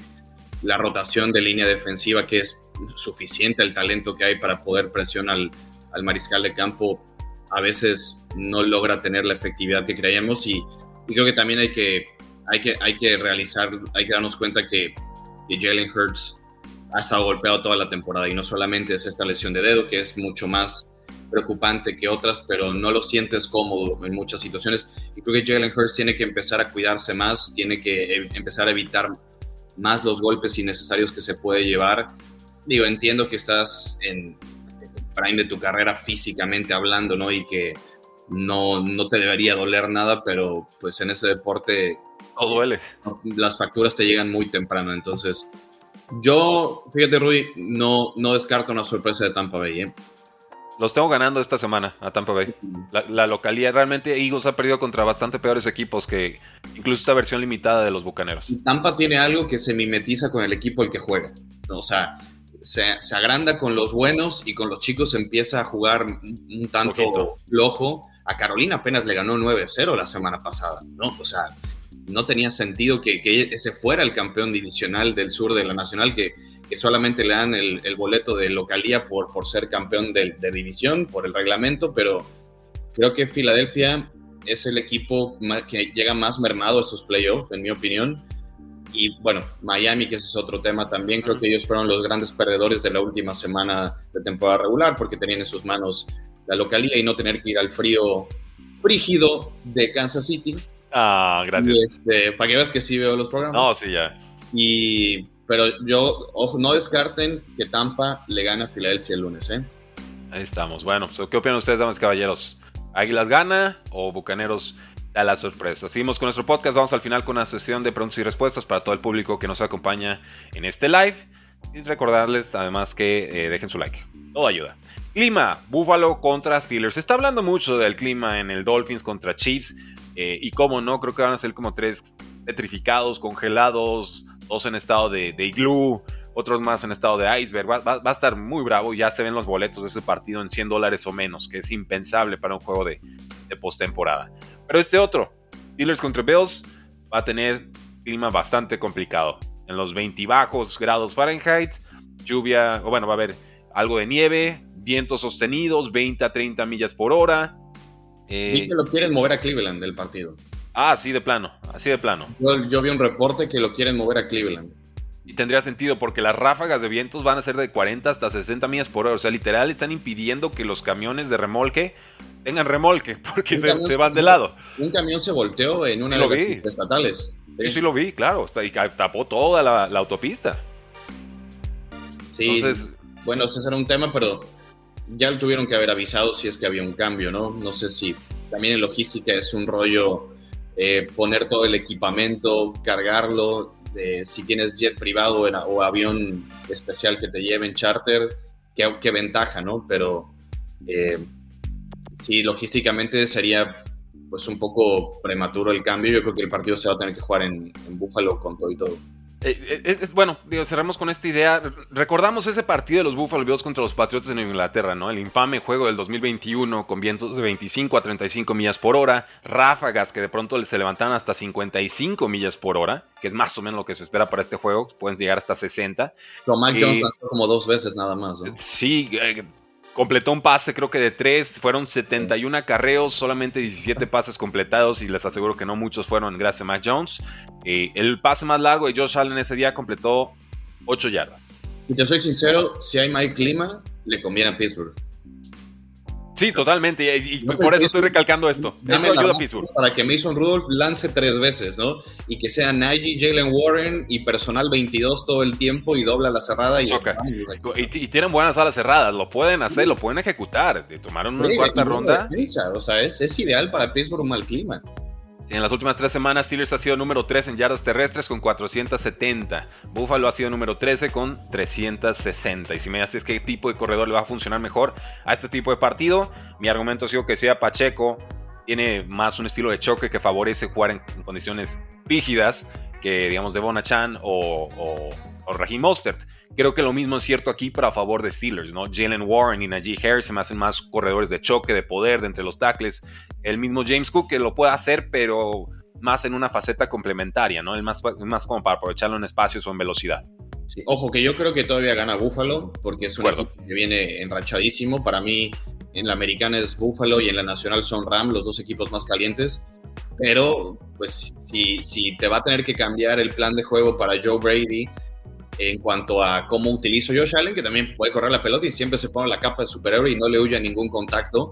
la 0.65 0.77
rotación 0.77 1.31
de 1.31 1.41
línea 1.41 1.65
defensiva 1.65 2.25
que 2.25 2.39
es 2.39 2.59
suficiente 2.95 3.63
el 3.63 3.73
talento 3.73 4.13
que 4.13 4.25
hay 4.25 4.39
para 4.39 4.63
poder 4.63 4.91
presionar 4.91 5.37
al, 5.93 6.03
mariscal 6.03 6.43
de 6.43 6.53
campo, 6.53 7.01
a 7.51 7.61
veces 7.61 8.25
no 8.35 8.63
logra 8.63 9.01
tener 9.01 9.23
la 9.25 9.35
efectividad 9.35 9.85
que 9.85 9.95
creíamos 9.95 10.45
y, 10.47 10.61
creo 11.07 11.23
que 11.23 11.33
también 11.33 11.59
hay 11.59 11.71
que, 11.71 12.05
hay, 12.51 12.61
que, 12.61 12.75
hay 12.81 12.97
que 12.97 13.15
realizar, 13.15 13.69
hay 13.93 14.05
que 14.05 14.11
darnos 14.11 14.35
cuenta 14.35 14.67
que, 14.67 14.93
Jalen 15.47 15.91
Hurts 15.91 16.35
ha 16.95 17.01
estado 17.01 17.25
golpeado 17.25 17.61
toda 17.61 17.75
la 17.75 17.87
temporada 17.87 18.27
y 18.27 18.33
no 18.33 18.43
solamente 18.43 18.95
es 18.95 19.05
esta 19.05 19.23
lesión 19.23 19.53
de 19.53 19.61
dedo, 19.61 19.87
que 19.87 19.99
es 19.99 20.17
mucho 20.17 20.47
más 20.47 20.89
preocupante 21.29 21.95
que 21.97 22.07
otras, 22.07 22.45
pero 22.47 22.73
no 22.73 22.91
lo 22.91 23.03
sientes 23.03 23.47
cómodo 23.47 24.05
en 24.05 24.13
muchas 24.13 24.41
situaciones. 24.41 24.89
Y 25.15 25.21
creo 25.21 25.43
que 25.43 25.51
Jalen 25.51 25.71
Hurts 25.75 25.95
tiene 25.95 26.15
que 26.15 26.23
empezar 26.23 26.61
a 26.61 26.71
cuidarse 26.71 27.13
más, 27.13 27.53
tiene 27.53 27.81
que 27.81 28.01
e, 28.01 28.29
empezar 28.33 28.67
a 28.67 28.71
evitar 28.71 29.09
más 29.77 30.03
los 30.03 30.21
golpes 30.21 30.57
innecesarios 30.57 31.11
que 31.11 31.21
se 31.21 31.33
puede 31.35 31.63
llevar 31.63 32.15
digo, 32.65 32.85
entiendo 32.85 33.29
que 33.29 33.37
estás 33.37 33.97
en 34.01 34.37
prime 35.13 35.43
de 35.43 35.49
tu 35.49 35.59
carrera 35.59 35.95
físicamente 35.95 36.73
hablando, 36.73 37.15
¿no? 37.15 37.31
Y 37.31 37.45
que 37.45 37.73
no, 38.29 38.81
no 38.81 39.07
te 39.07 39.19
debería 39.19 39.55
doler 39.55 39.89
nada, 39.89 40.23
pero 40.23 40.67
pues 40.79 40.99
en 41.01 41.11
ese 41.11 41.27
deporte... 41.27 41.97
No 42.39 42.47
duele. 42.47 42.79
Las 43.23 43.57
facturas 43.57 43.95
te 43.95 44.05
llegan 44.05 44.31
muy 44.31 44.47
temprano, 44.47 44.93
entonces... 44.93 45.49
Yo, 46.21 46.83
fíjate, 46.93 47.17
Rudy, 47.17 47.45
no, 47.55 48.13
no 48.17 48.33
descarto 48.33 48.71
una 48.71 48.85
sorpresa 48.85 49.23
de 49.23 49.33
Tampa 49.33 49.57
Bay, 49.57 49.81
¿eh? 49.81 49.93
Los 50.77 50.93
tengo 50.93 51.07
ganando 51.07 51.39
esta 51.39 51.57
semana 51.57 51.93
a 52.01 52.11
Tampa 52.11 52.33
Bay. 52.33 52.53
La, 52.91 53.27
localidad 53.27 53.73
realmente 53.73 54.21
Eagles 54.21 54.45
ha 54.45 54.55
perdido 54.55 54.77
contra 54.77 55.03
bastante 55.03 55.39
peores 55.39 55.65
equipos 55.65 56.05
que 56.05 56.35
incluso 56.75 56.99
esta 56.99 57.13
versión 57.13 57.41
limitada 57.41 57.83
de 57.83 57.91
los 57.91 58.03
Bucaneros. 58.03 58.53
Tampa 58.63 58.97
tiene 58.97 59.17
algo 59.17 59.47
que 59.47 59.57
se 59.57 59.73
mimetiza 59.73 60.31
con 60.31 60.43
el 60.43 60.51
equipo 60.51 60.83
el 60.83 60.91
que 60.91 60.99
juega. 60.99 61.31
O 61.69 61.81
sea, 61.81 62.17
se, 62.61 63.15
agranda 63.15 63.57
con 63.57 63.75
los 63.75 63.93
buenos 63.93 64.41
y 64.45 64.53
con 64.53 64.69
los 64.69 64.79
chicos 64.79 65.15
empieza 65.15 65.61
a 65.61 65.63
jugar 65.63 66.05
un 66.05 66.67
tanto 66.69 67.35
flojo. 67.47 68.01
A 68.25 68.35
Carolina 68.37 68.77
apenas 68.77 69.05
le 69.05 69.13
ganó 69.13 69.37
9-0 69.37 69.95
la 69.95 70.07
semana 70.07 70.41
pasada, 70.41 70.79
¿no? 70.95 71.15
O 71.19 71.25
sea, 71.25 71.45
no 72.07 72.25
tenía 72.25 72.51
sentido 72.51 73.01
que, 73.01 73.21
ese 73.51 73.71
fuera 73.71 74.03
el 74.03 74.13
campeón 74.13 74.51
divisional 74.51 75.15
del 75.15 75.31
sur 75.31 75.53
de 75.53 75.63
la 75.63 75.73
Nacional, 75.73 76.15
que, 76.15 76.33
que 76.69 76.77
solamente 76.77 77.23
le 77.23 77.33
dan 77.33 77.53
el, 77.53 77.95
boleto 77.95 78.35
de 78.35 78.49
localía 78.49 79.07
por, 79.07 79.31
por 79.31 79.45
ser 79.45 79.69
campeón 79.69 80.13
de, 80.13 80.35
de, 80.39 80.51
división, 80.51 81.05
por 81.05 81.25
el 81.25 81.33
reglamento, 81.33 81.93
pero 81.93 82.25
creo 82.93 83.13
que 83.13 83.27
Filadelfia 83.27 84.11
es 84.45 84.65
el 84.65 84.77
equipo 84.77 85.37
que 85.67 85.91
llega 85.93 86.13
más 86.13 86.39
mermado 86.39 86.77
a 86.77 86.81
estos 86.81 87.03
playoffs, 87.03 87.51
en 87.51 87.61
mi 87.61 87.69
opinión 87.69 88.23
y 88.95 89.09
bueno, 89.19 89.41
Miami, 89.61 90.07
que 90.07 90.15
ese 90.15 90.27
es 90.27 90.35
otro 90.35 90.61
tema 90.61 90.89
también, 90.89 91.21
creo 91.21 91.39
que 91.39 91.47
ellos 91.47 91.67
fueron 91.67 91.87
los 91.87 92.01
grandes 92.01 92.31
perdedores 92.31 92.81
de 92.81 92.91
la 92.91 93.01
última 93.01 93.35
semana 93.35 93.93
de 94.13 94.21
temporada 94.21 94.59
regular 94.59 94.95
porque 94.95 95.17
tenían 95.17 95.41
en 95.41 95.45
sus 95.45 95.65
manos 95.65 96.07
la 96.47 96.55
localía 96.55 96.97
y 96.97 97.03
no 97.03 97.15
tener 97.15 97.41
que 97.41 97.51
ir 97.51 97.57
al 97.57 97.71
frío 97.71 98.27
frígido 98.81 99.51
de 99.63 99.91
Kansas 99.91 100.27
City. 100.27 100.55
Ah, 100.91 101.43
gracias. 101.45 101.77
este, 101.89 102.31
para 102.31 102.49
que 102.49 102.55
veas 102.55 102.71
que 102.71 102.81
sí 102.81 102.97
veo 102.97 103.15
los 103.15 103.27
programas. 103.27 103.61
No, 103.61 103.75
sí, 103.75 103.91
ya. 103.91 104.17
Y, 104.53 105.27
pero 105.47 105.65
yo, 105.85 106.29
ojo, 106.33 106.57
no 106.57 106.73
descarten 106.73 107.43
que 107.57 107.65
Tampa 107.65 108.23
le 108.27 108.43
gana 108.43 108.65
a 108.65 108.67
Filadelfia 108.69 109.15
el 109.15 109.21
lunes, 109.21 109.49
¿eh? 109.49 109.63
Ahí 110.31 110.41
estamos. 110.43 110.83
Bueno, 110.83 111.05
pues, 111.05 111.29
¿qué 111.29 111.37
opinan 111.37 111.57
ustedes, 111.57 111.79
damas 111.79 111.99
caballeros? 111.99 112.59
¿Águilas 112.93 113.27
gana 113.27 113.79
o 113.91 114.11
Bucaneros 114.11 114.75
a 115.15 115.23
la 115.23 115.35
sorpresa. 115.37 115.87
Seguimos 115.87 116.19
con 116.19 116.27
nuestro 116.27 116.45
podcast, 116.45 116.75
vamos 116.75 116.93
al 116.93 117.01
final 117.01 117.23
con 117.23 117.37
una 117.37 117.45
sesión 117.45 117.83
de 117.83 117.91
preguntas 117.91 118.17
y 118.17 118.23
respuestas 118.23 118.65
para 118.65 118.81
todo 118.81 118.93
el 118.93 118.99
público 118.99 119.39
que 119.39 119.47
nos 119.47 119.61
acompaña 119.61 120.21
en 120.53 120.65
este 120.65 120.89
live. 120.89 121.15
Y 121.73 121.81
recordarles 121.81 122.53
además 122.53 122.93
que 122.93 123.27
eh, 123.31 123.49
dejen 123.49 123.69
su 123.69 123.79
like, 123.79 124.05
todo 124.33 124.47
ayuda. 124.47 124.75
Clima, 125.13 125.59
Buffalo 125.69 126.19
contra 126.19 126.59
Steelers. 126.59 126.95
Se 126.95 126.99
está 126.99 127.13
hablando 127.13 127.41
mucho 127.41 127.77
del 127.77 127.95
clima 127.95 128.39
en 128.39 128.51
el 128.51 128.65
Dolphins 128.65 129.01
contra 129.01 129.35
Chiefs. 129.35 129.73
Eh, 130.17 130.37
y 130.41 130.51
cómo 130.51 130.81
no, 130.81 130.99
creo 130.99 131.15
que 131.15 131.21
van 131.21 131.33
a 131.33 131.37
ser 131.37 131.53
como 131.53 131.73
tres 131.73 132.15
petrificados, 132.45 133.19
congelados, 133.19 134.25
dos 134.47 134.65
en 134.65 134.75
estado 134.75 135.09
de, 135.09 135.33
de 135.33 135.51
otros 136.33 136.61
más 136.61 136.83
en 136.83 136.91
estado 136.91 137.17
de 137.17 137.41
iceberg. 137.41 137.69
Va, 137.69 138.01
a 138.03 138.11
estar 138.11 138.35
muy 138.35 138.63
bravo. 138.63 138.93
Ya 138.93 139.09
se 139.11 139.23
ven 139.23 139.33
los 139.33 139.45
boletos 139.45 139.83
de 139.83 139.89
ese 139.89 140.01
partido 140.01 140.41
en 140.41 140.49
100 140.49 140.69
dólares 140.69 141.07
o 141.07 141.11
menos, 141.11 141.47
que 141.47 141.59
es 141.59 141.71
impensable 141.71 142.37
para 142.37 142.55
un 142.55 142.59
juego 142.59 142.83
de, 142.83 142.99
de 143.47 143.55
postemporada. 143.55 144.31
Pero 144.67 144.79
este 144.79 144.99
otro, 144.99 145.33
Steelers 145.73 146.01
contra 146.01 146.23
Bills, 146.23 146.63
va 147.13 147.19
a 147.19 147.25
tener 147.25 147.67
clima 148.03 148.29
bastante 148.29 148.77
complicado. 148.79 149.39
En 149.67 149.77
los 149.77 149.93
20 149.93 150.27
bajos 150.27 150.77
grados 150.77 151.15
Fahrenheit, 151.15 151.71
lluvia, 152.23 152.81
o 152.83 152.89
bueno, 152.89 153.07
va 153.07 153.13
a 153.13 153.15
haber 153.15 153.33
algo 153.73 153.97
de 153.97 154.05
nieve, 154.05 154.63
vientos 154.75 155.21
sostenidos, 155.21 155.91
20 155.91 156.23
a 156.23 156.31
30 156.31 156.63
millas 156.65 156.93
por 156.93 157.11
hora. 157.11 157.57
Eh, 158.27 158.65
que 158.67 158.75
lo 158.75 158.83
quieren 158.83 159.13
mover 159.13 159.33
a 159.33 159.39
Cleveland 159.39 159.81
del 159.81 159.93
partido. 159.93 160.35
Ah, 160.75 160.91
así 160.91 161.13
de 161.13 161.21
plano, 161.21 161.53
así 161.73 161.89
de 161.89 161.97
plano. 161.97 162.27
Yo, 162.37 162.81
vi 162.81 162.89
un 162.89 162.99
reporte 162.99 163.47
que 163.47 163.59
lo 163.59 163.73
quieren 163.73 163.95
mover 163.95 164.17
a 164.17 164.27
Cleveland. 164.27 164.73
Y 165.23 165.33
tendría 165.33 165.61
sentido 165.61 165.97
porque 165.97 166.21
las 166.21 166.35
ráfagas 166.35 166.81
de 166.81 166.89
vientos 166.89 167.23
van 167.23 167.37
a 167.37 167.41
ser 167.41 167.55
de 167.55 167.71
40 167.71 168.09
hasta 168.09 168.29
60 168.29 168.67
millas 168.67 168.89
por 168.89 169.07
hora. 169.07 169.15
O 169.15 169.17
sea, 169.17 169.31
literal 169.31 169.71
están 169.71 169.93
impidiendo 169.93 170.51
que 170.51 170.65
los 170.65 170.81
camiones 170.81 171.29
de 171.29 171.37
remolque 171.37 171.95
tengan 172.43 172.65
remolque 172.65 173.17
porque 173.35 173.57
se, 173.57 173.95
van 173.95 174.13
de 174.13 174.21
lado. 174.21 174.53
Un 174.77 174.91
camión 174.91 175.21
se 175.21 175.31
volteó 175.31 175.87
en 175.87 176.03
una 176.03 176.17
de 176.17 176.27
las 176.27 176.43
estatales. 176.43 177.33
¿sí? 177.57 177.69
sí 177.69 177.81
lo 177.81 177.93
vi, 177.93 178.11
claro. 178.11 178.45
Y 178.61 178.69
tapó 178.69 179.25
toda 179.25 179.63
la, 179.63 179.85
autopista. 179.97 180.59
Sí. 182.37 182.49
Entonces, 182.49 182.89
bueno, 183.23 183.45
ese 183.45 183.61
era 183.65 183.77
un 183.77 183.87
tema, 183.87 184.11
pero 184.11 184.45
ya 185.07 185.31
lo 185.31 185.39
tuvieron 185.39 185.67
que 185.67 185.75
haber 185.75 185.89
avisado 185.89 186.33
si 186.33 186.49
es 186.49 186.57
que 186.57 186.65
había 186.65 186.83
un 186.83 186.93
cambio, 186.93 187.31
¿no? 187.31 187.49
No 187.49 187.71
sé 187.71 187.89
si 187.89 188.13
también 188.51 188.75
en 188.75 188.81
logística 188.81 189.33
es 189.33 189.53
un 189.53 189.65
rollo 189.65 190.34
eh, 190.77 191.07
poner 191.15 191.47
todo 191.47 191.65
el 191.65 191.75
equipamiento, 191.75 192.73
cargarlo, 192.83 193.75
si 194.25 194.43
tienes 194.43 194.75
jet 194.75 194.99
privado 194.99 195.43
o 195.43 195.81
avión 195.81 196.43
especial 196.67 197.17
que 197.17 197.29
te 197.29 197.39
lleven 197.39 197.73
charter, 197.73 198.35
qué, 198.75 198.93
qué 198.99 199.11
ventaja, 199.11 199.61
¿no? 199.61 199.85
Pero 199.87 200.33
eh, 200.85 201.17
sí, 202.15 202.43
logísticamente 202.43 203.25
sería 203.25 203.83
pues 204.29 204.47
un 204.47 204.59
poco 204.59 205.21
prematuro 205.21 205.71
el 205.71 205.83
cambio. 205.83 206.11
Yo 206.11 206.21
creo 206.21 206.33
que 206.33 206.41
el 206.43 206.49
partido 206.49 206.77
se 206.77 206.89
va 206.89 206.95
a 206.95 206.97
tener 206.97 207.15
que 207.15 207.21
jugar 207.21 207.43
en, 207.43 207.71
en 207.87 207.99
Búfalo 207.99 208.39
con 208.39 208.57
todo 208.57 208.71
y 208.71 208.75
todo. 208.75 208.97
Eh, 209.45 209.81
eh, 209.85 209.97
es, 210.01 210.11
bueno, 210.11 210.37
digo, 210.45 210.65
cerramos 210.65 210.97
con 210.97 211.11
esta 211.11 211.27
idea. 211.27 211.61
Recordamos 211.91 212.47
ese 212.47 212.63
partido 212.63 212.97
de 212.99 213.03
los 213.03 213.15
Buffalo 213.15 213.45
Bills 213.45 213.61
contra 213.61 213.83
los 213.83 213.93
Patriots 213.93 214.27
en 214.29 214.39
Inglaterra, 214.39 214.95
¿no? 214.95 215.11
El 215.11 215.19
infame 215.19 215.59
juego 215.59 215.85
del 215.85 215.95
2021 215.95 216.87
con 216.87 216.99
vientos 216.99 217.35
de 217.35 217.43
25 217.43 217.95
a 217.95 218.01
35 218.01 218.55
millas 218.55 218.79
por 218.79 218.95
hora, 218.95 219.27
ráfagas 219.43 220.11
que 220.11 220.19
de 220.19 220.29
pronto 220.29 220.63
se 220.65 220.77
levantan 220.79 221.11
hasta 221.11 221.35
55 221.35 222.27
millas 222.27 222.57
por 222.57 222.75
hora, 222.75 223.05
que 223.21 223.27
es 223.27 223.33
más 223.33 223.55
o 223.59 223.61
menos 223.61 223.77
lo 223.77 223.85
que 223.85 223.93
se 223.93 224.01
espera 224.01 224.25
para 224.25 224.41
este 224.41 224.55
juego, 224.55 224.87
pueden 224.87 225.19
llegar 225.19 225.37
hasta 225.37 225.55
60. 225.55 226.13
Pero 226.43 226.57
Mike 226.57 226.81
Jones 226.81 227.03
como 227.19 227.45
dos 227.45 227.67
veces 227.67 227.95
nada 227.95 228.15
más, 228.15 228.41
¿no? 228.41 228.51
Sí, 228.57 229.11
eh, 229.13 229.43
completó 229.93 230.31
un 230.31 230.41
pase, 230.41 230.73
creo 230.73 230.89
que 230.89 230.99
de 230.99 231.11
tres, 231.11 231.59
fueron 231.59 231.87
71 231.87 232.57
acarreos, 232.57 233.13
solamente 233.13 233.59
17 233.59 234.07
pases 234.07 234.37
completados 234.37 235.01
y 235.01 235.07
les 235.07 235.25
aseguro 235.25 235.55
que 235.55 235.65
no 235.65 235.75
muchos 235.75 236.05
fueron 236.05 236.37
gracias 236.37 236.61
a 236.61 236.65
Mac 236.65 236.81
Jones. 236.83 237.19
Eh, 237.63 237.91
el 237.95 238.19
pase 238.19 238.45
más 238.45 238.59
largo 238.59 238.87
de 238.87 238.93
Josh 238.95 239.17
Allen 239.17 239.37
ese 239.37 239.55
día 239.55 239.73
completó 239.73 240.33
8 240.85 241.09
yardas. 241.09 241.49
Y 241.87 241.93
te 241.93 242.05
soy 242.05 242.19
sincero, 242.19 242.81
si 242.81 242.97
hay 242.99 243.09
mal 243.09 243.33
clima, 243.33 243.83
le 244.05 244.21
conviene 244.21 244.51
a 244.51 244.57
Pittsburgh. 244.57 244.93
Sí, 246.35 246.51
totalmente. 246.51 247.15
Y, 247.17 247.39
por 247.45 247.73
eso 247.73 247.85
estoy 247.85 248.01
recalcando 248.01 248.49
esto. 248.49 248.75
Eso 248.87 249.11
ayuda 249.11 249.33
a 249.33 249.37
Pittsburgh. 249.37 249.67
Para 249.73 249.93
que 249.93 250.03
Mason 250.03 250.35
Rudolph 250.35 250.65
lance 250.69 251.09
tres 251.09 251.39
veces, 251.39 251.77
¿no? 251.77 251.99
Y 252.27 252.37
que 252.37 252.49
sea 252.49 252.73
Najee, 252.73 253.17
Jalen 253.19 253.51
Warren 253.51 254.05
y 254.09 254.23
personal 254.25 254.69
22 254.69 255.25
todo 255.25 255.43
el 255.43 255.57
tiempo 255.57 255.95
y 255.95 256.03
dobla 256.03 256.29
la 256.29 256.41
cerrada. 256.41 256.81
Y, 256.81 256.89
y, 257.75 258.07
tienen 258.07 258.31
buenas 258.31 258.57
alas 258.57 258.75
cerradas. 258.75 259.13
Lo 259.13 259.29
pueden 259.29 259.61
hacer, 259.61 259.87
lo 259.87 259.95
pueden 259.95 260.17
ejecutar. 260.17 260.87
Tomaron 261.01 261.39
una 261.39 261.55
cuarta 261.55 261.83
ronda. 261.83 262.29
o 262.73 262.79
sea, 262.79 263.01
es, 263.01 263.21
es 263.21 263.39
ideal 263.39 263.71
para 263.71 263.93
Pittsburgh 263.93 264.21
un 264.21 264.29
mal 264.29 264.45
clima. 264.45 264.81
En 265.47 265.61
las 265.61 265.71
últimas 265.71 265.95
tres 265.95 266.11
semanas, 266.11 266.47
Steelers 266.47 266.73
ha 266.73 266.79
sido 266.79 266.97
número 266.97 267.27
3 267.27 267.49
en 267.49 267.57
yardas 267.57 267.83
terrestres 267.83 268.27
con 268.27 268.39
470. 268.39 269.67
Buffalo 269.89 270.27
ha 270.27 270.31
sido 270.31 270.49
número 270.49 270.77
13 270.77 271.11
con 271.11 271.39
360. 271.51 272.73
Y 272.73 272.79
si 272.79 272.89
me 272.89 273.03
haces 273.03 273.23
qué 273.23 273.39
tipo 273.39 273.71
de 273.71 273.77
corredor 273.77 274.07
le 274.07 274.15
va 274.15 274.21
a 274.21 274.25
funcionar 274.25 274.59
mejor 274.59 274.95
a 275.23 275.33
este 275.33 275.47
tipo 275.47 275.69
de 275.69 275.77
partido, 275.77 276.31
mi 276.59 276.67
argumento 276.67 277.05
ha 277.05 277.07
sido 277.07 277.27
que 277.27 277.35
sea 277.35 277.59
Pacheco. 277.59 278.17
Tiene 278.65 279.03
más 279.03 279.37
un 279.37 279.45
estilo 279.45 279.69
de 279.69 279.77
choque 279.77 280.09
que 280.09 280.19
favorece 280.19 280.67
jugar 280.67 280.91
en, 280.91 281.01
condiciones 281.23 281.79
rígidas 282.05 282.71
que, 282.99 283.29
digamos, 283.29 283.53
de 283.53 283.59
Bonachan 283.59 284.17
o, 284.23 284.67
o, 284.75 285.09
o 285.45 285.53
Raheem 285.53 285.81
Mostert. 285.81 286.25
Creo 286.55 286.73
que 286.73 286.81
lo 286.81 286.93
mismo 286.93 287.17
es 287.17 287.23
cierto 287.23 287.49
aquí 287.49 287.69
para 287.69 287.91
favor 287.91 288.21
de 288.21 288.31
Steelers, 288.31 288.71
¿no? 288.71 288.85
Jalen 288.91 289.23
Warren 289.23 289.61
y 289.61 289.67
Najee 289.67 289.97
Harris 290.07 290.25
se 290.25 290.33
me 290.33 290.41
hacen 290.41 290.57
más 290.57 290.81
corredores 290.81 291.29
de 291.29 291.41
choque, 291.41 291.73
de 291.73 291.83
poder, 291.83 292.21
de 292.21 292.27
entre 292.27 292.43
los 292.43 292.57
tackles. 292.57 293.05
El 293.43 293.57
mismo 293.57 293.83
James 293.85 294.09
Cook 294.09 294.29
que 294.29 294.39
lo 294.39 294.55
puede 294.55 294.71
hacer, 294.71 295.09
pero 295.11 295.67
más 295.99 296.23
en 296.25 296.33
una 296.33 296.49
faceta 296.49 296.87
complementaria, 296.87 297.61
¿no? 297.61 297.75
Es 297.75 297.83
más, 297.83 298.01
más 298.19 298.45
como 298.45 298.63
para 298.63 298.77
aprovecharlo 298.77 299.17
en 299.17 299.23
espacios 299.23 299.65
o 299.67 299.71
en 299.71 299.77
velocidad. 299.77 300.23
Sí, 300.67 300.81
ojo, 300.87 301.11
que 301.11 301.21
yo 301.21 301.35
creo 301.35 301.53
que 301.53 301.63
todavía 301.63 301.93
gana 301.93 302.15
Buffalo, 302.15 302.71
porque 302.81 303.07
es 303.07 303.19
un 303.19 303.27
equipo 303.27 303.51
que 303.67 303.73
viene 303.73 304.21
enrachadísimo. 304.21 305.03
Para 305.03 305.21
mí, 305.21 305.51
en 305.93 306.07
la 306.07 306.13
americana 306.13 306.57
es 306.57 306.77
Buffalo 306.77 307.21
y 307.21 307.29
en 307.29 307.35
la 307.35 307.43
nacional 307.43 307.83
son 307.83 308.05
Ram, 308.09 308.31
los 308.31 308.43
dos 308.43 308.59
equipos 308.59 308.91
más 308.91 309.05
calientes. 309.05 309.63
Pero, 310.17 310.77
pues, 310.97 311.35
si, 311.39 311.77
si 311.79 312.17
te 312.17 312.27
va 312.27 312.37
a 312.37 312.43
tener 312.43 312.63
que 312.63 312.73
cambiar 312.73 313.19
el 313.19 313.29
plan 313.29 313.55
de 313.55 313.63
juego 313.63 313.97
para 313.97 314.15
Joe 314.23 314.39
Brady, 314.39 314.87
en 315.57 315.79
cuanto 315.79 316.23
a 316.23 316.47
cómo 316.47 316.71
utilizo 316.71 317.13
Josh 317.13 317.35
Allen, 317.35 317.55
que 317.55 317.63
también 317.63 317.95
puede 317.95 318.11
correr 318.11 318.31
la 318.31 318.41
pelota 318.41 318.65
y 318.65 318.71
siempre 318.71 318.97
se 318.97 319.09
pone 319.09 319.29
la 319.29 319.39
capa 319.39 319.63
de 319.63 319.67
superhéroe 319.67 320.11
y 320.11 320.15
no 320.15 320.27
le 320.27 320.39
huye 320.39 320.55
a 320.55 320.59
ningún 320.59 320.89
contacto. 320.89 321.51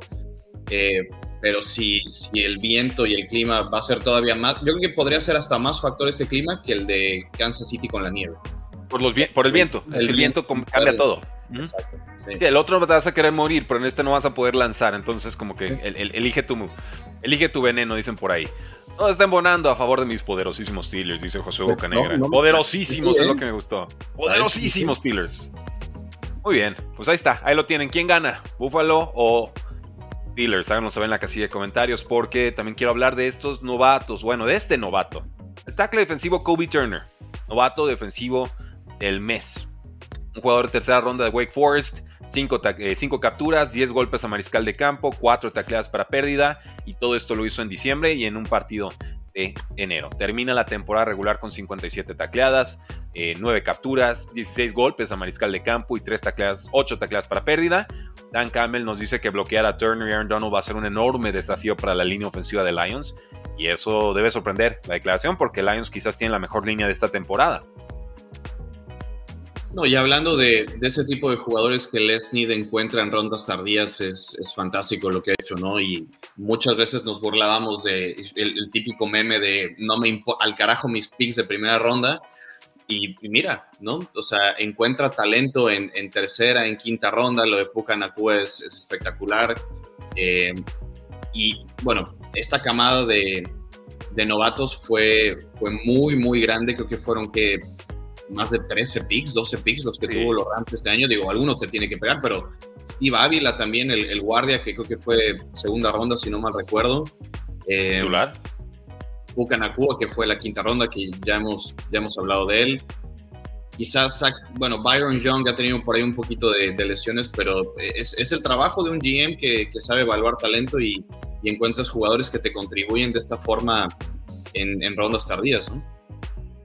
Eh, 0.70 1.10
pero 1.42 1.62
si, 1.62 2.02
si, 2.10 2.42
el 2.42 2.58
viento 2.58 3.06
y 3.06 3.16
el 3.16 3.28
clima 3.28 3.70
va 3.70 3.80
a 3.80 3.82
ser 3.82 4.00
todavía 4.00 4.34
más, 4.34 4.56
yo 4.60 4.74
creo 4.74 4.80
que 4.80 4.90
podría 4.90 5.20
ser 5.20 5.36
hasta 5.36 5.60
más 5.60 5.82
factor 5.82 6.08
ese 6.08 6.26
clima 6.26 6.62
que 6.66 6.72
el 6.72 6.88
de 6.88 7.28
Kansas 7.38 7.68
City 7.68 7.88
con 7.88 8.04
la 8.04 8.10
nieve. 8.10 8.36
Por, 8.90 9.02
los, 9.02 9.14
por 9.34 9.46
el 9.46 9.52
viento, 9.52 9.84
el, 9.94 10.14
viento, 10.14 10.46
cambia 10.46 10.96
todo. 10.96 11.22
Exacto. 11.54 11.98
El 12.28 12.58
otro 12.58 12.80
te 12.80 12.94
vas 12.94 13.08
a 13.08 13.14
querer 13.14 13.32
morir, 13.32 13.66
pero 13.68 13.80
en 13.80 13.86
este 13.86 14.04
no 14.04 14.12
vas 14.12 14.26
a 14.26 14.34
poder 14.34 14.56
lanzar, 14.56 14.94
entonces 14.94 15.36
como 15.36 15.56
que 15.56 15.80
elige, 15.84 16.44
tu, 16.44 16.70
elige 17.22 17.50
tu 17.50 17.62
veneno, 17.62 17.96
dicen 17.96 18.16
por 18.16 18.32
ahí. 18.32 18.48
No, 18.98 19.10
está 19.10 19.24
embonando 19.24 19.70
a 19.70 19.76
favor 19.76 20.00
de 20.00 20.06
mis 20.06 20.22
poderosísimos 20.22 20.86
Steelers, 20.86 21.22
dice 21.22 21.40
José 21.40 21.64
pues 21.64 21.82
Bocanegra. 21.82 22.18
poderosísimos 22.20 23.20
es 23.20 23.26
lo 23.26 23.36
que 23.36 23.46
me 23.46 23.52
gustó. 23.52 23.88
Poderosísimos 24.16 25.00
Steelers. 25.00 25.52
Muy 26.44 26.56
bien, 26.56 26.76
pues 26.96 27.08
ahí 27.08 27.16
está, 27.16 27.42
ahí 27.44 27.56
lo 27.56 27.66
tienen. 27.66 27.90
¿Quién 27.90 28.06
gana? 28.06 28.42
¿Buffalo 28.60 29.12
o 29.16 29.52
Steelers? 30.32 30.70
Háganos 30.70 30.94
saber 30.94 31.06
en 31.06 31.12
la 31.12 31.20
casilla 31.20 31.46
de 31.46 31.50
comentarios 31.50 32.04
porque 32.04 32.52
también 32.52 32.76
quiero 32.76 32.92
hablar 32.92 33.16
de 33.16 33.28
estos 33.28 33.64
novatos. 33.64 34.24
Bueno, 34.24 34.46
de 34.46 34.56
este 34.56 34.78
novato. 34.78 35.26
El 35.66 35.76
tackle 35.76 36.02
defensivo 36.02 36.44
Kobe 36.44 36.68
Turner. 36.68 37.04
Novato 37.48 37.88
defensivo 37.88 38.50
del 39.00 39.22
mes. 39.22 39.68
Un 40.36 40.42
jugador 40.42 40.66
de 40.66 40.72
tercera 40.72 41.02
ronda 41.02 41.24
de 41.26 41.30
Wake 41.30 41.52
Forest 41.52 42.00
5 42.28 42.62
eh, 42.80 43.20
capturas, 43.22 43.74
10 43.74 43.92
golpes 43.92 44.24
a 44.24 44.28
mariscal 44.28 44.66
de 44.66 44.76
campo, 44.76 45.12
4 45.20 45.52
tacleadas 45.52 45.90
para 45.90 46.08
pérdida 46.08 46.60
y 46.86 46.96
todo 46.96 47.16
esto 47.16 47.36
lo 47.36 47.46
hizo 47.46 47.62
en 47.62 47.70
diciembre 47.70 48.14
y 48.14 48.26
en 48.26 48.38
un 48.38 48.44
partido 48.44 48.90
de 49.34 49.54
enero. 49.78 50.10
Termina 50.18 50.54
la 50.54 50.66
temporada 50.66 51.06
regular 51.06 51.40
con 51.40 51.52
57 51.52 52.16
tacleadas, 52.16 52.80
9 53.14 53.58
eh, 53.58 53.64
capturas, 53.64 54.34
16 54.34 54.74
golpes 54.74 55.12
a 55.12 55.16
mariscal 55.16 55.52
de 55.52 55.62
campo 55.62 55.98
y 55.98 56.02
3 56.02 56.22
tacleadas, 56.22 56.70
8 56.72 56.98
tacleadas 57.00 57.28
para 57.28 57.44
pérdida. 57.44 57.88
Dan 58.32 58.50
Campbell 58.50 58.86
nos 58.86 59.00
dice 59.00 59.22
que 59.22 59.30
bloquear 59.30 59.66
a 59.66 59.78
Turner 59.78 60.10
y 60.10 60.12
Aaron 60.12 60.28
Donald 60.28 60.54
va 60.54 60.60
a 60.60 60.64
ser 60.64 60.76
un 60.76 60.86
enorme 60.86 61.32
desafío 61.32 61.76
para 61.76 61.94
la 61.94 62.04
línea 62.04 62.28
ofensiva 62.28 62.64
de 62.64 62.72
Lions 62.72 63.16
y 63.58 63.68
eso 63.68 64.14
debe 64.14 64.32
sorprender 64.32 64.82
la 64.88 64.96
declaración 64.96 65.38
porque 65.38 65.62
Lions 65.62 65.92
quizás 65.92 66.18
tiene 66.18 66.32
la 66.32 66.40
mejor 66.40 66.66
línea 66.66 66.88
de 66.88 66.94
esta 66.94 67.08
temporada. 67.08 67.62
No, 69.74 69.88
y 69.88 69.96
hablando 69.96 70.38
de, 70.38 70.68
ese 70.82 71.04
tipo 71.04 71.32
de 71.32 71.38
jugadores 71.38 71.88
que 71.88 72.00
Les 72.00 72.32
encuentra 72.34 73.02
en 73.02 73.12
rondas 73.12 73.48
tardías, 73.48 74.02
es, 74.02 74.38
fantástico 74.56 75.10
lo 75.10 75.24
que 75.24 75.32
ha 75.32 75.34
hecho, 75.34 75.56
¿no? 75.56 75.80
Y 75.80 76.08
muchas 76.36 76.78
veces 76.78 77.04
nos 77.04 77.20
burlábamos 77.20 77.84
de 77.84 78.12
el, 78.36 78.70
típico 78.72 79.08
meme 79.08 79.40
de 79.40 79.76
no 79.80 79.98
me 79.98 80.24
al 80.40 80.56
carajo 80.56 80.88
mis 80.88 81.08
picks 81.08 81.38
de 81.38 81.46
primera 81.46 81.80
ronda. 81.80 82.22
Y, 82.88 83.16
mira, 83.28 83.72
¿no? 83.80 84.00
O 84.16 84.22
sea, 84.22 84.52
encuentra 84.60 85.10
talento 85.10 85.72
en, 85.72 85.90
tercera, 86.12 86.68
en 86.68 86.78
quinta 86.78 87.10
ronda. 87.10 87.44
Lo 87.44 87.58
de 87.58 87.66
Pucanacu 87.66 88.30
es, 88.30 88.62
es 88.62 88.78
espectacular. 88.78 89.56
Eh, 90.16 90.54
y 91.34 91.66
bueno, 91.82 92.06
esta 92.36 92.62
camada 92.62 93.08
de, 93.08 93.50
de 94.12 94.26
novatos 94.26 94.80
fue, 94.84 95.40
fue 95.58 95.72
muy, 95.72 96.16
muy 96.16 96.42
grande. 96.42 96.76
Creo 96.76 96.88
que 96.88 96.98
fueron 96.98 97.32
que 97.32 97.60
más 98.34 98.52
de 98.52 98.60
13 98.60 99.06
picks, 99.06 99.34
12 99.34 99.58
picks 99.60 99.86
los 99.86 99.98
que 99.98 100.08
tuvo 100.08 100.34
los 100.34 100.46
Rams 100.46 100.74
este 100.74 100.90
año. 100.90 101.08
Digo, 101.08 101.30
algunos 101.30 101.60
te 101.60 101.68
tiene 101.68 101.88
que 101.88 101.98
pegar, 101.98 102.20
pero 102.22 102.52
Steve 102.88 103.18
Ávila 103.18 103.58
también, 103.58 103.92
el, 103.92 104.22
guardia, 104.22 104.62
que 104.62 104.74
creo 104.74 104.86
que 104.86 104.98
fue 104.98 105.38
segunda 105.54 105.92
ronda, 105.92 106.18
si 106.18 106.30
no 106.30 106.40
mal 106.40 106.54
recuerdo. 106.58 107.06
Eh, 107.68 108.00
¿Titular? 108.00 108.34
Nakua, 109.36 109.98
que 110.00 110.08
fue 110.10 110.28
la 110.28 110.38
quinta 110.38 110.62
ronda, 110.62 110.88
que 110.88 111.10
ya 111.26 111.36
hemos, 111.36 111.76
ya 111.92 112.00
hemos 112.00 112.18
hablado 112.18 112.46
de 112.48 112.62
él. 112.62 112.82
Quizás, 113.78 114.24
bueno, 114.56 114.84
Byron 114.84 115.20
Young 115.22 115.48
ha 115.50 115.56
tenido 115.56 115.84
por 115.84 115.96
ahí 115.96 116.04
un 116.04 116.14
poquito 116.14 116.52
de, 116.52 116.74
lesiones, 116.86 117.30
pero 117.30 117.60
es, 117.78 118.14
es, 118.20 118.32
el 118.32 118.44
trabajo 118.44 118.84
de 118.84 118.92
un 118.92 119.00
GM 119.00 119.36
que, 119.38 119.72
que 119.72 119.80
sabe 119.80 120.02
evaluar 120.02 120.38
talento 120.38 120.80
y, 120.80 121.04
y, 121.42 121.50
encuentras 121.50 121.90
jugadores 121.90 122.30
que 122.30 122.38
te 122.38 122.54
contribuyen 122.54 123.12
de 123.14 123.20
esta 123.20 123.36
forma 123.38 123.88
en, 124.54 124.84
en 124.84 124.96
rondas 124.96 125.28
tardías, 125.28 125.72
¿no? 125.72 125.84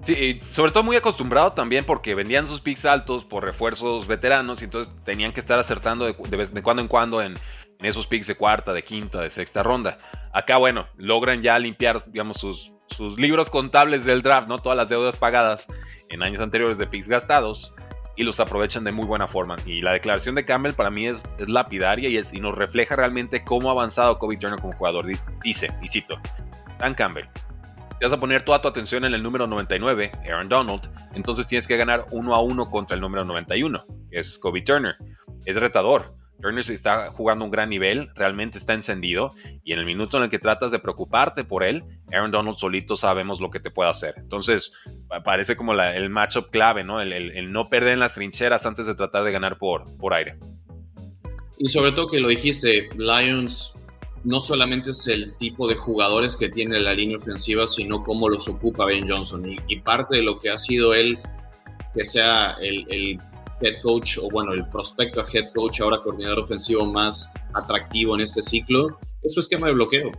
Sí, 0.02 0.40
sobre 0.50 0.70
todo 0.70 0.84
muy 0.84 0.96
acostumbrado 0.96 1.52
también 1.52 1.84
porque 1.84 2.14
vendían 2.14 2.46
sus 2.46 2.60
picks 2.60 2.84
altos 2.84 3.24
por 3.24 3.44
refuerzos 3.44 4.06
veteranos 4.06 4.62
y 4.62 4.66
entonces 4.66 4.92
tenían 5.04 5.32
que 5.32 5.40
estar 5.40 5.58
acertando 5.58 6.04
de, 6.04 6.12
de, 6.12 6.62
cuando 6.62 6.82
en 6.82 6.88
cuando 6.88 7.20
en, 7.20 7.34
esos 7.80 8.06
picks 8.06 8.26
de 8.26 8.34
cuarta, 8.34 8.72
de 8.72 8.82
quinta, 8.82 9.20
de 9.20 9.30
sexta 9.30 9.62
ronda. 9.62 9.98
Acá, 10.32 10.56
bueno, 10.56 10.86
logran 10.96 11.42
ya 11.42 11.58
limpiar, 11.58 12.00
digamos, 12.10 12.36
sus, 12.36 12.72
sus 12.86 13.18
libros 13.18 13.50
contables 13.50 14.04
del 14.04 14.22
draft, 14.22 14.48
¿no? 14.48 14.58
Todas 14.58 14.76
las 14.76 14.88
deudas 14.88 15.16
pagadas 15.16 15.66
en 16.08 16.22
años 16.22 16.40
anteriores 16.40 16.78
de 16.78 16.86
picks 16.86 17.06
gastados 17.06 17.74
y 18.16 18.24
los 18.24 18.40
aprovechan 18.40 18.82
de 18.82 18.90
muy 18.90 19.06
buena 19.06 19.28
forma. 19.28 19.56
Y 19.64 19.80
la 19.80 19.92
declaración 19.92 20.34
de 20.34 20.44
Campbell 20.44 20.72
para 20.72 20.90
mí 20.90 21.06
es, 21.06 21.22
lapidaria 21.38 22.08
y, 22.08 22.16
es, 22.16 22.32
y 22.32 22.40
nos 22.40 22.56
refleja 22.56 22.96
realmente 22.96 23.44
cómo 23.44 23.68
ha 23.68 23.72
avanzado 23.72 24.16
Kobe 24.18 24.36
Turner 24.36 24.60
como 24.60 24.72
jugador. 24.72 25.06
Dice, 25.42 25.72
y 25.80 25.88
cito, 25.88 26.20
Dan 26.80 26.94
Campbell, 26.94 27.26
te 27.98 28.06
vas 28.06 28.12
a 28.12 28.18
poner 28.18 28.42
toda 28.42 28.60
tu 28.60 28.68
atención 28.68 29.04
en 29.04 29.14
el 29.14 29.22
número 29.22 29.46
99, 29.46 30.12
Aaron 30.24 30.48
Donald, 30.48 30.88
entonces 31.14 31.46
tienes 31.46 31.66
que 31.66 31.76
ganar 31.76 32.06
uno 32.12 32.34
a 32.34 32.40
uno 32.40 32.70
contra 32.70 32.94
el 32.94 33.00
número 33.00 33.24
91, 33.24 33.82
que 34.10 34.18
es 34.18 34.38
Kobe 34.38 34.62
Turner. 34.62 34.94
Es 35.44 35.56
retador. 35.56 36.16
Turner 36.40 36.70
está 36.70 37.08
jugando 37.08 37.44
un 37.44 37.50
gran 37.50 37.68
nivel, 37.68 38.10
realmente 38.14 38.58
está 38.58 38.72
encendido, 38.72 39.30
y 39.64 39.72
en 39.72 39.80
el 39.80 39.86
minuto 39.86 40.16
en 40.16 40.24
el 40.24 40.30
que 40.30 40.38
tratas 40.38 40.70
de 40.70 40.78
preocuparte 40.78 41.42
por 41.42 41.64
él, 41.64 41.82
Aaron 42.12 42.30
Donald 42.30 42.56
solito 42.56 42.94
sabemos 42.94 43.40
lo 43.40 43.50
que 43.50 43.58
te 43.58 43.72
puede 43.72 43.90
hacer. 43.90 44.14
Entonces, 44.18 44.72
parece 45.24 45.56
como 45.56 45.72
el 45.72 46.10
matchup 46.10 46.50
clave, 46.50 46.84
¿no? 46.84 47.00
El, 47.00 47.52
no 47.52 47.64
perder 47.64 47.94
en 47.94 48.00
las 48.00 48.14
trincheras 48.14 48.64
antes 48.66 48.86
de 48.86 48.94
tratar 48.94 49.24
de 49.24 49.32
ganar 49.32 49.58
por, 49.58 49.84
por 49.98 50.14
aire. 50.14 50.36
Y 51.58 51.66
sobre 51.68 51.90
todo 51.90 52.06
que 52.06 52.20
lo 52.20 52.28
dijiste, 52.28 52.88
Lions 52.96 53.72
no 54.28 54.42
solamente 54.42 54.90
es 54.90 55.06
el 55.06 55.34
tipo 55.38 55.66
de 55.66 55.74
jugadores 55.74 56.36
que 56.36 56.50
tiene 56.50 56.78
la 56.80 56.92
línea 56.92 57.16
ofensiva, 57.16 57.66
sino 57.66 58.04
cómo 58.04 58.28
los 58.28 58.46
ocupa 58.46 58.84
Ben 58.84 59.08
Johnson. 59.08 59.42
Y, 59.66 59.80
parte 59.80 60.16
de 60.16 60.22
lo 60.22 60.38
que 60.38 60.50
ha 60.50 60.58
sido 60.58 60.92
él, 60.92 61.18
que 61.94 62.04
sea 62.04 62.54
el, 62.60 63.18
head 63.62 63.80
coach, 63.82 64.18
o 64.18 64.28
bueno, 64.28 64.52
el 64.52 64.68
prospecto 64.68 65.22
a 65.22 65.26
head 65.32 65.50
coach, 65.54 65.80
ahora 65.80 65.96
coordinador 66.04 66.40
ofensivo 66.40 66.84
más 66.84 67.32
atractivo 67.54 68.16
en 68.16 68.20
este 68.20 68.42
ciclo, 68.42 68.98
es 69.22 69.32
su 69.32 69.40
esquema 69.40 69.68
de 69.68 69.72
bloqueo. 69.72 70.12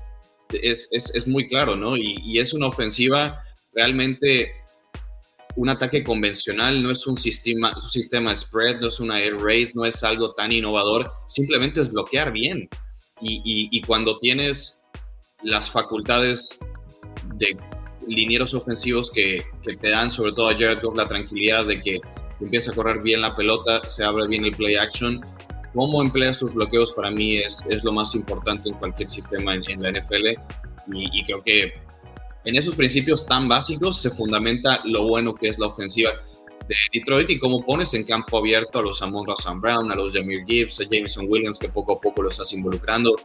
Es, 0.54 1.28
muy 1.28 1.48
claro, 1.48 1.76
¿no? 1.76 1.96
Y, 1.96 2.40
es 2.40 2.56
una 2.56 2.66
ofensiva 2.66 3.44
realmente 3.76 4.54
un 5.56 5.70
ataque 5.70 6.04
convencional, 6.04 6.82
no 6.82 6.90
es 6.90 7.06
un 7.06 7.18
sistema, 7.20 7.76
un 7.76 7.92
sistema 7.92 8.36
spread, 8.36 8.80
no 8.80 8.88
es 8.88 9.00
una 9.00 9.20
air 9.20 9.38
raid, 9.40 9.70
no 9.76 9.86
es 9.86 10.04
algo 10.04 10.34
tan 10.34 10.52
innovador, 10.52 11.12
simplemente 11.28 11.82
es 11.82 11.92
bloquear 11.92 12.32
bien 12.32 12.68
y, 13.22 13.82
cuando 13.82 14.18
tienes 14.20 14.82
las 15.44 15.70
facultades 15.70 16.60
de 17.36 17.58
linieros 18.08 18.54
ofensivos 18.54 19.12
que, 19.12 19.44
te 19.64 19.90
dan, 19.90 20.12
sobre 20.12 20.32
todo 20.34 20.50
a 20.50 20.54
Jared 20.54 20.82
Goff, 20.82 20.98
la 20.98 21.08
tranquilidad 21.08 21.66
de 21.66 21.82
que 21.82 22.00
empieza 22.42 22.72
a 22.72 22.76
correr 22.76 23.02
bien 23.02 23.22
la 23.22 23.36
pelota, 23.36 23.82
se 23.88 24.04
abre 24.04 24.28
bien 24.28 24.46
el 24.46 24.52
play 24.52 24.76
action. 24.76 25.22
Cómo 25.74 26.02
emplea 26.02 26.34
sus 26.34 26.54
bloqueos 26.54 26.92
para 26.94 27.12
mí 27.12 27.38
es, 27.38 27.64
es 27.70 27.84
lo 27.84 27.92
más 27.92 28.16
importante 28.16 28.70
en 28.70 28.76
cualquier 28.76 29.10
sistema 29.10 29.54
en, 29.54 29.82
la 29.82 29.92
NFL 29.92 30.28
y, 30.94 31.20
y, 31.20 31.26
creo 31.26 31.44
que 31.44 31.74
en 32.46 32.56
esos 32.56 32.74
principios 32.76 33.26
tan 33.28 33.48
básicos 33.48 34.02
se 34.02 34.10
fundamenta 34.10 34.82
lo 34.86 35.04
bueno 35.04 35.36
que 35.36 35.50
es 35.50 35.60
la 35.60 35.68
ofensiva 35.68 36.12
de 36.70 36.76
Detroit 36.94 37.30
y 37.32 37.40
cómo 37.40 37.66
pones 37.66 37.94
en 37.96 38.04
campo 38.04 38.38
abierto 38.38 38.80
a 38.80 38.84
los 38.84 39.02
Amon 39.02 39.26
Sam 39.38 39.60
Brown, 39.60 39.92
a 39.92 39.96
los 39.96 40.14
Jameer 40.14 40.46
Gibbs, 40.46 40.80
a 40.80 40.84
Jameson 40.84 41.26
Williams, 41.28 41.58
que 41.58 41.68
poco 41.68 41.98
a 41.98 42.00
poco 42.00 42.22
lo 42.22 42.30
estás 42.30 42.54
involucrando. 42.54 43.16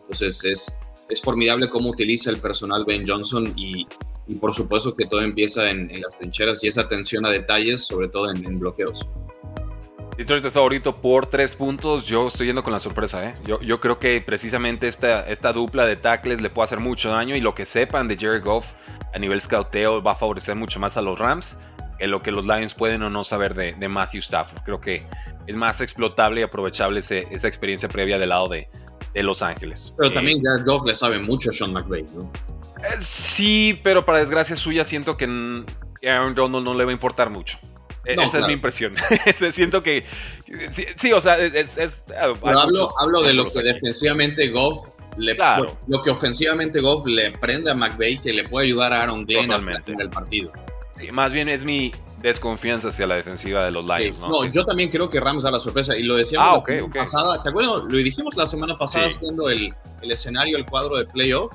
Entonces 0.00 0.44
es, 0.44 0.80
es 1.08 1.22
formidable 1.22 1.70
cómo 1.70 1.90
utiliza 1.90 2.30
el 2.30 2.38
personal 2.38 2.84
Ben 2.84 3.08
Johnson 3.08 3.52
y, 3.56 3.86
por 4.40 4.54
supuesto 4.54 4.94
que 4.96 5.06
todo 5.06 5.22
empieza 5.22 5.70
en, 5.70 5.88
las 6.00 6.18
trincheras 6.18 6.62
y 6.64 6.68
esa 6.68 6.82
atención 6.82 7.24
a 7.24 7.30
detalles, 7.30 7.84
sobre 7.84 8.08
todo 8.08 8.30
en, 8.30 8.58
bloqueos. 8.58 9.06
Detroit 10.16 10.44
es 10.44 10.54
favorito 10.54 11.00
por 11.00 11.26
tres 11.26 11.54
puntos. 11.54 12.04
Yo 12.04 12.26
estoy 12.26 12.48
yendo 12.48 12.64
con 12.64 12.72
la 12.72 12.80
sorpresa. 12.80 13.24
¿eh? 13.28 13.36
Yo, 13.46 13.60
yo 13.60 13.78
creo 13.78 14.00
que 14.00 14.20
precisamente 14.20 14.88
esta, 14.88 15.20
esta 15.28 15.52
dupla 15.52 15.86
de 15.86 15.94
tackles 15.94 16.40
le 16.40 16.50
puede 16.50 16.64
hacer 16.64 16.80
mucho 16.80 17.10
daño 17.10 17.36
y 17.36 17.40
lo 17.40 17.54
que 17.54 17.64
sepan 17.64 18.08
de 18.08 18.16
Jerry 18.16 18.40
Goff 18.40 18.66
a 19.14 19.18
nivel 19.20 19.40
scouteo 19.40 20.02
va 20.02 20.12
a 20.12 20.16
favorecer 20.16 20.56
mucho 20.56 20.80
más 20.80 20.96
a 20.96 21.02
los 21.02 21.16
Rams 21.16 21.56
que 21.98 22.06
lo 22.06 22.22
que 22.22 22.30
los 22.30 22.46
Lions 22.46 22.74
pueden 22.74 23.02
o 23.02 23.10
no 23.10 23.24
saber 23.24 23.54
de, 23.54 23.74
de 23.74 23.88
Matthew 23.88 24.20
Stafford. 24.20 24.62
Creo 24.62 24.80
que 24.80 25.02
es 25.46 25.56
más 25.56 25.80
explotable 25.80 26.40
y 26.40 26.44
aprovechable 26.44 27.00
esa 27.00 27.48
experiencia 27.48 27.88
previa 27.88 28.18
del 28.18 28.28
lado 28.28 28.48
de, 28.48 28.68
de 29.14 29.22
Los 29.22 29.42
Ángeles. 29.42 29.92
Pero 29.96 30.10
también 30.10 30.40
Jared 30.42 30.64
Goff 30.64 30.86
le 30.86 30.94
sabe 30.94 31.18
mucho 31.18 31.50
a 31.50 31.52
Sean 31.52 31.72
McVay, 31.72 32.04
¿no? 32.14 32.30
Eh, 32.82 32.96
sí, 33.00 33.78
pero 33.82 34.04
para 34.04 34.18
desgracia 34.18 34.54
suya 34.56 34.84
siento 34.84 35.16
que 35.16 35.24
Aaron 36.06 36.34
Donald 36.34 36.64
no 36.64 36.74
le 36.74 36.84
va 36.84 36.90
a 36.90 36.92
importar 36.92 37.30
mucho. 37.30 37.58
E, 38.04 38.12
esa 38.12 38.38
es 38.38 38.46
mi 38.46 38.52
impresión. 38.52 38.94
siento 39.52 39.82
que. 39.82 40.04
Sí, 40.96 41.12
o 41.12 41.20
sea, 41.20 41.38
es. 41.38 42.02
hablo, 42.16 43.22
de 43.22 43.34
lo 43.34 43.50
que 43.50 43.62
defensivamente 43.62 44.48
Goff 44.48 44.88
le. 45.16 45.34
Claro. 45.34 45.76
Lo 45.88 46.02
que 46.02 46.10
ofensivamente 46.10 46.80
Goff 46.80 47.06
le 47.06 47.32
prende 47.32 47.70
a 47.70 47.74
McVay 47.74 48.18
que 48.18 48.32
le 48.32 48.44
puede 48.44 48.66
ayudar 48.66 48.92
a 48.92 49.00
Aaron 49.00 49.26
Glenn 49.26 49.50
en 49.50 50.00
el 50.00 50.10
partido. 50.10 50.52
Sí, 50.98 51.12
más 51.12 51.32
bien 51.32 51.48
es 51.48 51.64
mi 51.64 51.92
desconfianza 52.20 52.88
hacia 52.88 53.06
la 53.06 53.16
defensiva 53.16 53.64
de 53.64 53.70
los 53.70 53.84
Lions, 53.84 54.18
¿no? 54.18 54.28
No, 54.28 54.44
yo 54.44 54.64
también 54.64 54.90
creo 54.90 55.08
que 55.08 55.20
Rams 55.20 55.44
da 55.44 55.50
la 55.50 55.60
sorpresa 55.60 55.96
y 55.96 56.02
lo 56.02 56.16
decíamos 56.16 56.64
ah, 56.66 56.70
la 56.70 56.78
semana 56.78 56.94
pasada. 56.94 57.42
¿Te 57.42 57.48
acuerdas? 57.48 57.84
Lo 57.88 57.98
dijimos 57.98 58.36
la 58.36 58.46
semana 58.46 58.74
pasada 58.74 59.06
haciendo 59.06 59.48
el, 59.48 59.72
el, 60.02 60.10
escenario, 60.10 60.58
el 60.58 60.66
cuadro 60.66 60.96
de 60.98 61.04
playoff, 61.04 61.52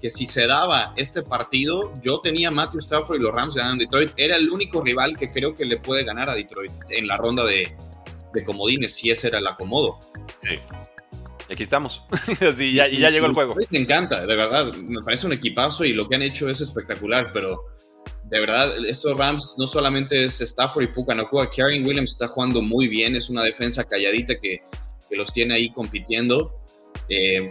que 0.00 0.10
si 0.10 0.26
se 0.26 0.46
daba 0.46 0.92
este 0.96 1.22
partido, 1.22 1.92
yo 2.02 2.20
tenía 2.20 2.48
a 2.48 2.50
Matthew 2.50 2.80
Stafford 2.80 3.16
y 3.16 3.20
los 3.20 3.34
Rams 3.34 3.54
ganando 3.54 3.82
Detroit. 3.82 4.12
Era 4.16 4.36
el 4.36 4.50
único 4.50 4.82
rival 4.82 5.16
que 5.16 5.28
creo 5.28 5.54
que 5.54 5.64
le 5.64 5.78
puede 5.78 6.04
ganar 6.04 6.28
a 6.28 6.34
Detroit 6.34 6.72
en 6.90 7.06
la 7.06 7.16
ronda 7.16 7.44
de, 7.46 7.74
de 8.34 8.44
comodines, 8.44 8.94
si 8.94 9.10
ese 9.10 9.28
era 9.28 9.38
el 9.38 9.46
acomodo. 9.46 9.98
Sí. 10.42 10.56
Y 11.48 11.52
aquí 11.52 11.62
estamos. 11.62 12.02
y 12.58 12.74
ya, 12.74 12.88
ya 12.88 13.10
llegó 13.10 13.26
el 13.26 13.32
juego. 13.32 13.54
Me 13.70 13.78
encanta, 13.78 14.26
de 14.26 14.36
verdad. 14.36 14.72
Me 14.74 15.00
parece 15.02 15.26
un 15.26 15.32
equipazo 15.32 15.84
y 15.84 15.92
lo 15.92 16.08
que 16.08 16.16
han 16.16 16.22
hecho 16.22 16.48
es 16.48 16.60
espectacular, 16.60 17.30
pero 17.32 17.64
de 18.32 18.40
verdad, 18.40 18.72
estos 18.86 19.14
Rams 19.18 19.56
no 19.58 19.68
solamente 19.68 20.24
es 20.24 20.40
Stafford 20.40 20.84
y 20.84 20.86
Puka 20.86 21.14
juega 21.30 21.50
Karen 21.54 21.86
Williams 21.86 22.12
está 22.12 22.28
jugando 22.28 22.62
muy 22.62 22.88
bien, 22.88 23.14
es 23.14 23.28
una 23.28 23.42
defensa 23.42 23.84
calladita 23.84 24.40
que, 24.40 24.62
que 25.10 25.16
los 25.16 25.30
tiene 25.34 25.52
ahí 25.52 25.70
compitiendo. 25.70 26.50
Eh, 27.10 27.46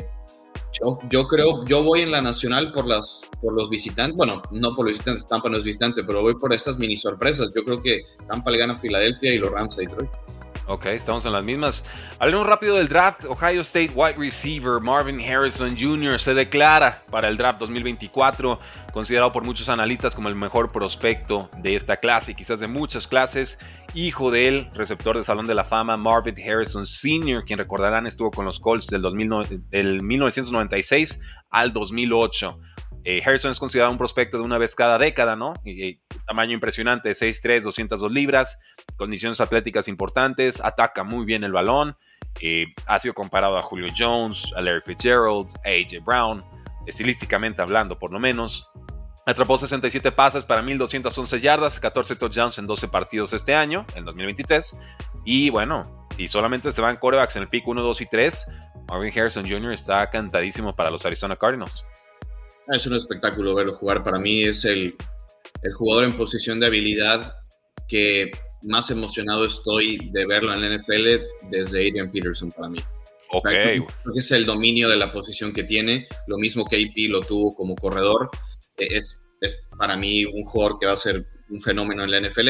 yo, 1.11 1.27
creo, 1.27 1.63
yo 1.65 1.83
voy 1.83 2.01
en 2.01 2.09
la 2.09 2.19
nacional 2.19 2.73
por, 2.73 2.87
las, 2.87 3.29
por 3.39 3.53
los 3.53 3.69
visitantes, 3.69 4.17
bueno, 4.17 4.41
no 4.49 4.71
por 4.71 4.85
los 4.85 4.93
visitantes, 4.93 5.27
Tampa 5.27 5.49
no 5.49 5.57
es 5.57 5.63
visitante, 5.63 6.03
pero 6.03 6.23
voy 6.23 6.33
por 6.33 6.51
estas 6.51 6.79
mini 6.79 6.97
sorpresas. 6.97 7.53
Yo 7.55 7.63
creo 7.63 7.79
que 7.79 8.01
Tampa 8.27 8.49
le 8.49 8.57
gana 8.57 8.73
a 8.73 8.79
Filadelfia 8.79 9.35
y 9.35 9.37
los 9.37 9.51
Rams 9.51 9.77
a 9.77 9.81
Detroit. 9.81 10.09
Ok, 10.71 10.85
estamos 10.85 11.25
en 11.25 11.33
las 11.33 11.43
mismas. 11.43 11.85
Hablemos 12.17 12.47
rápido 12.47 12.77
del 12.77 12.87
draft. 12.87 13.25
Ohio 13.25 13.59
State 13.59 13.91
wide 13.93 14.15
receiver 14.15 14.79
Marvin 14.79 15.19
Harrison 15.19 15.75
Jr. 15.77 16.17
se 16.17 16.33
declara 16.33 17.01
para 17.11 17.27
el 17.27 17.35
draft 17.35 17.59
2024, 17.59 18.57
considerado 18.93 19.33
por 19.33 19.43
muchos 19.43 19.67
analistas 19.67 20.15
como 20.15 20.29
el 20.29 20.35
mejor 20.35 20.71
prospecto 20.71 21.49
de 21.57 21.75
esta 21.75 21.97
clase, 21.97 22.35
quizás 22.35 22.61
de 22.61 22.67
muchas 22.67 23.05
clases. 23.05 23.59
Hijo 23.93 24.31
de 24.31 24.47
él, 24.47 24.69
receptor 24.73 25.17
de 25.17 25.25
Salón 25.25 25.45
de 25.45 25.55
la 25.55 25.65
Fama, 25.65 25.97
Marvin 25.97 26.35
Harrison 26.39 26.85
Sr., 26.85 27.43
quien 27.43 27.59
recordarán 27.59 28.07
estuvo 28.07 28.31
con 28.31 28.45
los 28.45 28.57
Colts 28.57 28.87
del, 28.87 29.01
1996 29.01 31.19
al 31.49 31.73
2008. 31.73 32.57
Eh, 33.03 33.21
Harrison 33.25 33.51
es 33.51 33.59
considerado 33.59 33.91
un 33.91 33.97
prospecto 33.97 34.37
de 34.37 34.43
una 34.43 34.57
vez 34.57 34.75
cada 34.75 34.97
década, 34.97 35.35
¿no? 35.35 35.53
Y, 35.65 35.99
tamaño 36.27 36.53
impresionante, 36.53 37.11
6'3, 37.11 37.63
202 37.63 38.11
libras, 38.11 38.59
condiciones 38.95 39.41
atléticas 39.41 39.87
importantes, 39.87 40.61
ataca 40.63 41.03
muy 41.03 41.25
bien 41.25 41.43
el 41.43 41.51
balón, 41.51 41.97
eh, 42.39 42.67
ha 42.85 42.99
sido 42.99 43.13
comparado 43.13 43.57
a 43.57 43.61
Julio 43.61 43.87
Jones, 43.97 44.51
a 44.55 44.61
Larry 44.61 44.81
Fitzgerald, 44.85 45.49
a 45.65 45.69
AJ 45.69 46.03
Brown, 46.03 46.43
estilísticamente 46.85 47.61
hablando 47.61 47.97
por 47.97 48.11
lo 48.11 48.19
menos. 48.19 48.69
Atrapó 49.25 49.57
67 49.57 50.11
pases 50.11 50.43
para 50.43 50.61
1211 50.61 51.39
yardas, 51.39 51.79
14 51.79 52.15
touchdowns 52.15 52.57
en 52.57 52.65
12 52.65 52.87
partidos 52.87 53.33
este 53.33 53.53
año, 53.53 53.85
en 53.95 54.03
2023. 54.03 54.79
Y 55.25 55.49
bueno, 55.51 56.07
si 56.15 56.27
solamente 56.27 56.71
se 56.71 56.81
van 56.81 56.97
corebacks 56.97 57.35
en 57.35 57.43
el 57.43 57.47
pick 57.47 57.67
1, 57.67 57.81
2 57.81 58.01
y 58.01 58.05
3, 58.07 58.47
Marvin 58.87 59.11
Harrison 59.17 59.47
Jr. 59.47 59.73
está 59.73 60.09
cantadísimo 60.09 60.73
para 60.73 60.89
los 60.89 61.05
Arizona 61.05 61.35
Cardinals. 61.35 61.85
Es 62.71 62.87
un 62.87 62.93
espectáculo 62.95 63.53
verlo 63.53 63.75
jugar. 63.75 64.03
Para 64.03 64.17
mí 64.17 64.43
es 64.43 64.65
el, 64.65 64.95
el 65.61 65.73
jugador 65.73 66.05
en 66.05 66.13
posición 66.13 66.59
de 66.59 66.67
habilidad 66.67 67.35
que 67.87 68.31
más 68.63 68.89
emocionado 68.91 69.45
estoy 69.45 70.09
de 70.11 70.25
verlo 70.25 70.53
en 70.53 70.61
la 70.61 70.77
NFL 70.77 71.49
desde 71.49 71.89
Adrian 71.89 72.11
Peterson 72.11 72.51
para 72.51 72.69
mí. 72.69 72.79
Ok. 73.33 73.43
Porque 73.43 74.19
es 74.19 74.31
el 74.31 74.45
dominio 74.45 74.89
de 74.89 74.97
la 74.97 75.11
posición 75.11 75.53
que 75.53 75.63
tiene, 75.63 76.07
lo 76.27 76.37
mismo 76.37 76.65
que 76.65 76.77
AP 76.77 77.09
lo 77.09 77.21
tuvo 77.21 77.53
como 77.55 77.75
corredor. 77.75 78.29
E, 78.77 78.97
es, 78.97 79.21
es 79.41 79.61
para 79.77 79.97
mí 79.97 80.25
un 80.25 80.43
jugador 80.45 80.79
que 80.79 80.85
va 80.85 80.93
a 80.93 80.97
ser 80.97 81.25
un 81.49 81.61
fenómeno 81.61 82.03
en 82.03 82.11
la 82.11 82.21
NFL. 82.21 82.49